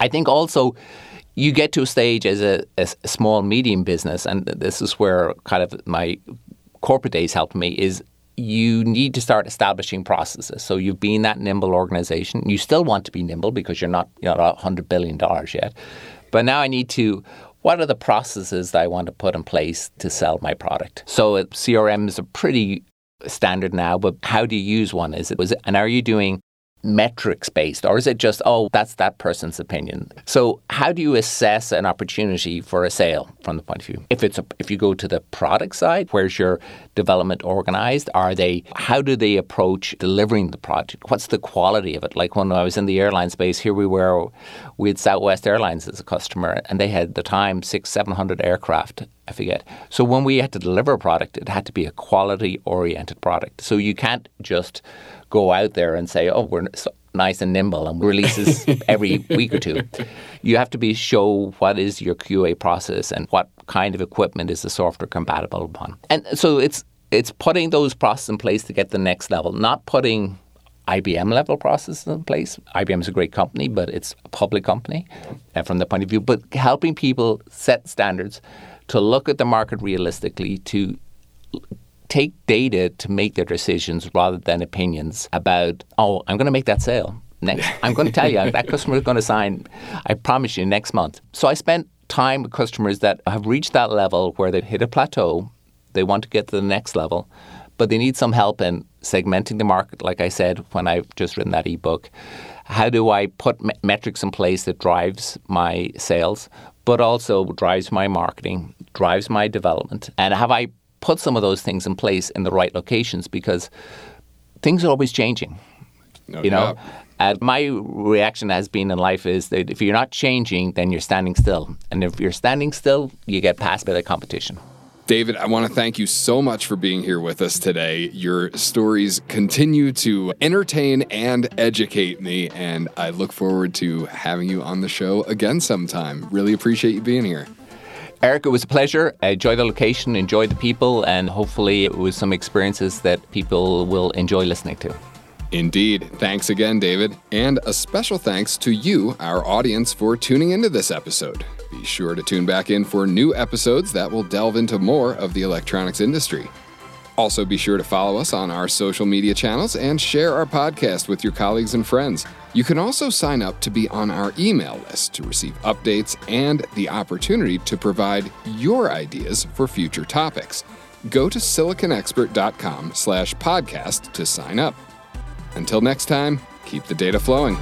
I 0.00 0.08
think 0.08 0.28
also 0.28 0.74
you 1.34 1.50
get 1.50 1.72
to 1.72 1.82
a 1.82 1.86
stage 1.86 2.26
as 2.26 2.40
a, 2.40 2.64
as 2.78 2.96
a 3.04 3.08
small 3.08 3.42
medium 3.42 3.82
business, 3.82 4.26
and 4.26 4.44
this 4.46 4.80
is 4.80 4.94
where 4.94 5.34
kind 5.44 5.62
of 5.62 5.86
my 5.86 6.18
corporate 6.80 7.12
days 7.12 7.32
helped 7.32 7.54
me 7.54 7.70
is 7.70 8.02
you 8.36 8.84
need 8.84 9.14
to 9.14 9.20
start 9.20 9.46
establishing 9.46 10.04
processes. 10.04 10.62
So 10.62 10.76
you've 10.76 11.00
been 11.00 11.22
that 11.22 11.38
nimble 11.38 11.72
organization. 11.72 12.48
You 12.48 12.58
still 12.58 12.84
want 12.84 13.04
to 13.06 13.12
be 13.12 13.22
nimble 13.22 13.52
because 13.52 13.80
you're 13.80 13.90
not 13.90 14.08
you 14.20 14.28
know, 14.28 14.56
$100 14.58 14.88
billion 14.88 15.18
yet. 15.54 15.72
But 16.30 16.44
now 16.44 16.58
I 16.60 16.66
need 16.66 16.88
to 16.90 17.22
what 17.62 17.80
are 17.80 17.86
the 17.86 17.94
processes 17.94 18.72
that 18.72 18.82
I 18.82 18.86
want 18.86 19.06
to 19.06 19.12
put 19.12 19.34
in 19.34 19.42
place 19.42 19.90
to 19.98 20.10
sell 20.10 20.38
my 20.42 20.52
product? 20.52 21.02
So 21.06 21.36
uh, 21.36 21.44
CRM 21.44 22.08
is 22.08 22.18
a 22.18 22.22
pretty 22.22 22.84
standard 23.26 23.74
now, 23.74 23.98
but 23.98 24.16
how 24.22 24.46
do 24.46 24.56
you 24.56 24.62
use 24.62 24.92
one? 24.92 25.14
Is 25.14 25.30
it 25.30 25.38
was 25.38 25.52
it, 25.52 25.60
and 25.64 25.76
are 25.76 25.88
you 25.88 26.02
doing 26.02 26.40
metrics 26.84 27.48
based 27.48 27.86
or 27.86 27.96
is 27.96 28.06
it 28.06 28.18
just 28.18 28.42
oh 28.44 28.68
that's 28.72 28.96
that 28.96 29.16
person's 29.18 29.58
opinion? 29.58 30.12
So 30.26 30.60
how 30.68 30.92
do 30.92 31.00
you 31.00 31.14
assess 31.14 31.72
an 31.72 31.86
opportunity 31.86 32.60
for 32.60 32.84
a 32.84 32.90
sale 32.90 33.30
from 33.42 33.56
the 33.56 33.62
point 33.62 33.80
of 33.80 33.86
view? 33.86 34.04
If 34.10 34.22
it's 34.22 34.38
a, 34.38 34.44
if 34.58 34.70
you 34.70 34.76
go 34.76 34.92
to 34.92 35.08
the 35.08 35.20
product 35.20 35.76
side 35.76 36.08
where's 36.10 36.38
your 36.38 36.60
development 36.94 37.42
organized? 37.42 38.10
Are 38.14 38.34
they 38.34 38.64
how 38.76 39.00
do 39.00 39.16
they 39.16 39.38
approach 39.38 39.96
delivering 39.98 40.50
the 40.50 40.58
project 40.58 41.10
what's 41.10 41.28
the 41.28 41.38
quality 41.38 41.96
of 41.96 42.04
it? 42.04 42.14
Like 42.16 42.36
when 42.36 42.52
I 42.52 42.62
was 42.62 42.76
in 42.76 42.84
the 42.84 43.00
airline 43.00 43.30
space 43.30 43.58
here 43.58 43.74
we 43.74 43.86
were 43.86 44.26
we 44.76 44.90
had 44.90 44.98
Southwest 44.98 45.46
Airlines 45.46 45.88
as 45.88 46.00
a 46.00 46.04
customer 46.04 46.60
and 46.66 46.78
they 46.78 46.88
had 46.88 47.14
the 47.14 47.22
time 47.22 47.62
six 47.62 47.88
seven 47.88 48.12
hundred 48.12 48.44
aircraft 48.44 49.04
I 49.26 49.32
forget. 49.32 49.66
So 49.88 50.04
when 50.04 50.24
we 50.24 50.38
had 50.38 50.52
to 50.52 50.58
deliver 50.58 50.92
a 50.92 50.98
product, 50.98 51.36
it 51.38 51.48
had 51.48 51.64
to 51.66 51.72
be 51.72 51.86
a 51.86 51.90
quality 51.92 52.60
oriented 52.64 53.20
product. 53.20 53.62
So 53.62 53.76
you 53.76 53.94
can't 53.94 54.28
just 54.42 54.82
go 55.30 55.52
out 55.52 55.74
there 55.74 55.94
and 55.94 56.08
say, 56.10 56.28
"Oh, 56.28 56.42
we're 56.42 56.66
so 56.74 56.90
nice 57.14 57.40
and 57.40 57.52
nimble 57.52 57.88
and 57.88 58.02
releases 58.02 58.66
every 58.88 59.24
week 59.30 59.54
or 59.54 59.60
two." 59.60 59.80
You 60.42 60.56
have 60.58 60.70
to 60.70 60.78
be 60.78 60.92
show 60.92 61.54
what 61.58 61.78
is 61.78 62.02
your 62.02 62.14
QA 62.14 62.58
process 62.58 63.12
and 63.12 63.26
what 63.30 63.48
kind 63.66 63.94
of 63.94 64.00
equipment 64.02 64.50
is 64.50 64.62
the 64.62 64.70
software 64.70 65.08
compatible 65.08 65.64
upon. 65.64 65.96
And 66.10 66.26
so 66.34 66.58
it's 66.58 66.84
it's 67.10 67.30
putting 67.30 67.70
those 67.70 67.94
processes 67.94 68.28
in 68.28 68.38
place 68.38 68.64
to 68.64 68.72
get 68.72 68.90
the 68.90 68.98
next 68.98 69.30
level, 69.30 69.52
not 69.52 69.86
putting 69.86 70.38
IBM 70.88 71.32
level 71.32 71.56
processes 71.56 72.06
in 72.06 72.24
place. 72.24 72.58
IBM 72.74 73.00
is 73.00 73.08
a 73.08 73.12
great 73.12 73.32
company, 73.32 73.68
but 73.68 73.88
it's 73.88 74.14
a 74.24 74.28
public 74.28 74.64
company 74.64 75.06
uh, 75.54 75.62
from 75.62 75.78
the 75.78 75.86
point 75.86 76.02
of 76.02 76.10
view, 76.10 76.20
but 76.20 76.42
helping 76.52 76.94
people 76.94 77.40
set 77.48 77.88
standards 77.88 78.42
to 78.88 79.00
look 79.00 79.28
at 79.28 79.38
the 79.38 79.44
market 79.44 79.80
realistically, 79.82 80.58
to 80.58 80.98
take 82.08 82.34
data 82.46 82.90
to 82.90 83.10
make 83.10 83.34
their 83.34 83.44
decisions 83.44 84.08
rather 84.14 84.38
than 84.38 84.62
opinions 84.62 85.28
about, 85.32 85.82
oh, 85.98 86.22
I'm 86.26 86.36
going 86.36 86.46
to 86.46 86.52
make 86.52 86.66
that 86.66 86.82
sale. 86.82 87.20
Next, 87.40 87.68
I'm 87.82 87.94
going 87.94 88.06
to 88.06 88.12
tell 88.12 88.28
you 88.28 88.50
that 88.50 88.68
customer 88.68 88.96
is 88.96 89.02
going 89.02 89.16
to 89.16 89.22
sign, 89.22 89.66
I 90.06 90.14
promise 90.14 90.56
you, 90.56 90.66
next 90.66 90.94
month. 90.94 91.20
So 91.32 91.48
I 91.48 91.54
spent 91.54 91.88
time 92.08 92.42
with 92.42 92.52
customers 92.52 93.00
that 93.00 93.20
have 93.26 93.46
reached 93.46 93.72
that 93.72 93.90
level 93.90 94.32
where 94.36 94.50
they've 94.50 94.62
hit 94.62 94.82
a 94.82 94.88
plateau, 94.88 95.50
they 95.94 96.02
want 96.02 96.22
to 96.24 96.28
get 96.28 96.48
to 96.48 96.56
the 96.56 96.62
next 96.62 96.94
level, 96.94 97.28
but 97.78 97.90
they 97.90 97.98
need 97.98 98.16
some 98.16 98.32
help 98.32 98.60
in 98.60 98.84
segmenting 99.00 99.58
the 99.58 99.64
market, 99.64 100.02
like 100.02 100.20
I 100.20 100.28
said 100.28 100.64
when 100.72 100.86
I've 100.86 101.12
just 101.16 101.36
written 101.36 101.52
that 101.52 101.66
ebook. 101.66 102.10
How 102.64 102.88
do 102.88 103.10
I 103.10 103.26
put 103.26 103.60
me- 103.60 103.74
metrics 103.82 104.22
in 104.22 104.30
place 104.30 104.64
that 104.64 104.78
drives 104.78 105.38
my 105.48 105.90
sales, 105.96 106.48
but 106.84 107.00
also 107.00 107.44
drives 107.44 107.90
my 107.90 108.08
marketing, 108.08 108.74
drives 108.94 109.30
my 109.30 109.48
development? 109.48 110.10
And 110.18 110.34
have 110.34 110.50
I 110.50 110.68
put 111.04 111.20
some 111.20 111.36
of 111.36 111.42
those 111.42 111.60
things 111.60 111.86
in 111.86 111.94
place 111.94 112.30
in 112.30 112.44
the 112.44 112.50
right 112.50 112.74
locations 112.74 113.28
because 113.28 113.68
things 114.62 114.84
are 114.84 114.88
always 114.88 115.12
changing. 115.12 115.58
No 116.26 116.42
you 116.42 116.50
know, 116.50 116.76
and 117.18 117.38
my 117.42 117.66
reaction 117.66 118.48
has 118.48 118.66
been 118.66 118.90
in 118.90 118.96
life 118.96 119.26
is 119.26 119.50
that 119.50 119.70
if 119.70 119.82
you're 119.82 119.92
not 119.92 120.10
changing, 120.10 120.72
then 120.72 120.90
you're 120.90 121.02
standing 121.02 121.34
still, 121.34 121.76
and 121.90 122.02
if 122.02 122.18
you're 122.18 122.32
standing 122.32 122.72
still, 122.72 123.12
you 123.26 123.42
get 123.42 123.58
passed 123.58 123.84
by 123.84 123.92
the 123.92 124.02
competition. 124.02 124.58
David, 125.06 125.36
I 125.36 125.46
want 125.46 125.66
to 125.66 125.74
thank 125.74 125.98
you 125.98 126.06
so 126.06 126.40
much 126.40 126.64
for 126.64 126.76
being 126.76 127.02
here 127.02 127.20
with 127.20 127.42
us 127.42 127.58
today. 127.58 128.08
Your 128.14 128.50
stories 128.52 129.20
continue 129.28 129.92
to 129.92 130.32
entertain 130.40 131.02
and 131.10 131.46
educate 131.58 132.22
me, 132.22 132.48
and 132.48 132.88
I 132.96 133.10
look 133.10 133.30
forward 133.30 133.74
to 133.74 134.06
having 134.06 134.48
you 134.48 134.62
on 134.62 134.80
the 134.80 134.88
show 134.88 135.22
again 135.24 135.60
sometime. 135.60 136.26
Really 136.30 136.54
appreciate 136.54 136.94
you 136.94 137.02
being 137.02 137.26
here. 137.26 137.46
Eric, 138.22 138.46
it 138.46 138.48
was 138.48 138.64
a 138.64 138.66
pleasure. 138.66 139.14
Enjoy 139.22 139.54
the 139.54 139.66
location, 139.66 140.16
enjoy 140.16 140.46
the 140.46 140.54
people, 140.54 141.04
and 141.04 141.28
hopefully 141.28 141.84
it 141.84 141.98
was 141.98 142.16
some 142.16 142.32
experiences 142.32 143.02
that 143.02 143.30
people 143.30 143.84
will 143.84 144.10
enjoy 144.12 144.46
listening 144.46 144.76
to. 144.76 144.96
Indeed. 145.52 146.10
Thanks 146.14 146.48
again, 146.48 146.80
David. 146.80 147.14
And 147.30 147.60
a 147.66 147.74
special 147.74 148.16
thanks 148.16 148.56
to 148.58 148.70
you, 148.70 149.16
our 149.20 149.46
audience, 149.46 149.92
for 149.92 150.16
tuning 150.16 150.52
into 150.52 150.70
this 150.70 150.90
episode. 150.90 151.44
Be 151.78 151.84
sure 151.84 152.14
to 152.14 152.22
tune 152.22 152.46
back 152.46 152.70
in 152.70 152.84
for 152.84 153.06
new 153.06 153.34
episodes 153.34 153.92
that 153.92 154.10
will 154.10 154.22
delve 154.22 154.56
into 154.56 154.78
more 154.78 155.14
of 155.14 155.34
the 155.34 155.42
electronics 155.42 156.00
industry. 156.00 156.48
Also, 157.16 157.44
be 157.44 157.56
sure 157.56 157.76
to 157.76 157.84
follow 157.84 158.18
us 158.18 158.32
on 158.32 158.50
our 158.50 158.68
social 158.68 159.06
media 159.06 159.34
channels 159.34 159.76
and 159.76 160.00
share 160.00 160.34
our 160.34 160.46
podcast 160.46 161.08
with 161.08 161.22
your 161.22 161.32
colleagues 161.32 161.74
and 161.74 161.86
friends. 161.86 162.26
You 162.52 162.64
can 162.64 162.78
also 162.78 163.10
sign 163.10 163.42
up 163.42 163.60
to 163.60 163.70
be 163.70 163.88
on 163.88 164.10
our 164.10 164.32
email 164.38 164.76
list 164.88 165.14
to 165.14 165.22
receive 165.24 165.60
updates 165.62 166.16
and 166.30 166.64
the 166.74 166.88
opportunity 166.88 167.58
to 167.58 167.76
provide 167.76 168.30
your 168.46 168.90
ideas 168.90 169.46
for 169.54 169.68
future 169.68 170.04
topics. 170.04 170.64
Go 171.10 171.28
to 171.28 171.38
siliconexpert.com 171.38 172.92
slash 172.94 173.34
podcast 173.34 174.12
to 174.12 174.24
sign 174.24 174.58
up. 174.58 174.74
Until 175.54 175.80
next 175.80 176.06
time, 176.06 176.40
keep 176.64 176.84
the 176.84 176.94
data 176.94 177.20
flowing. 177.20 177.56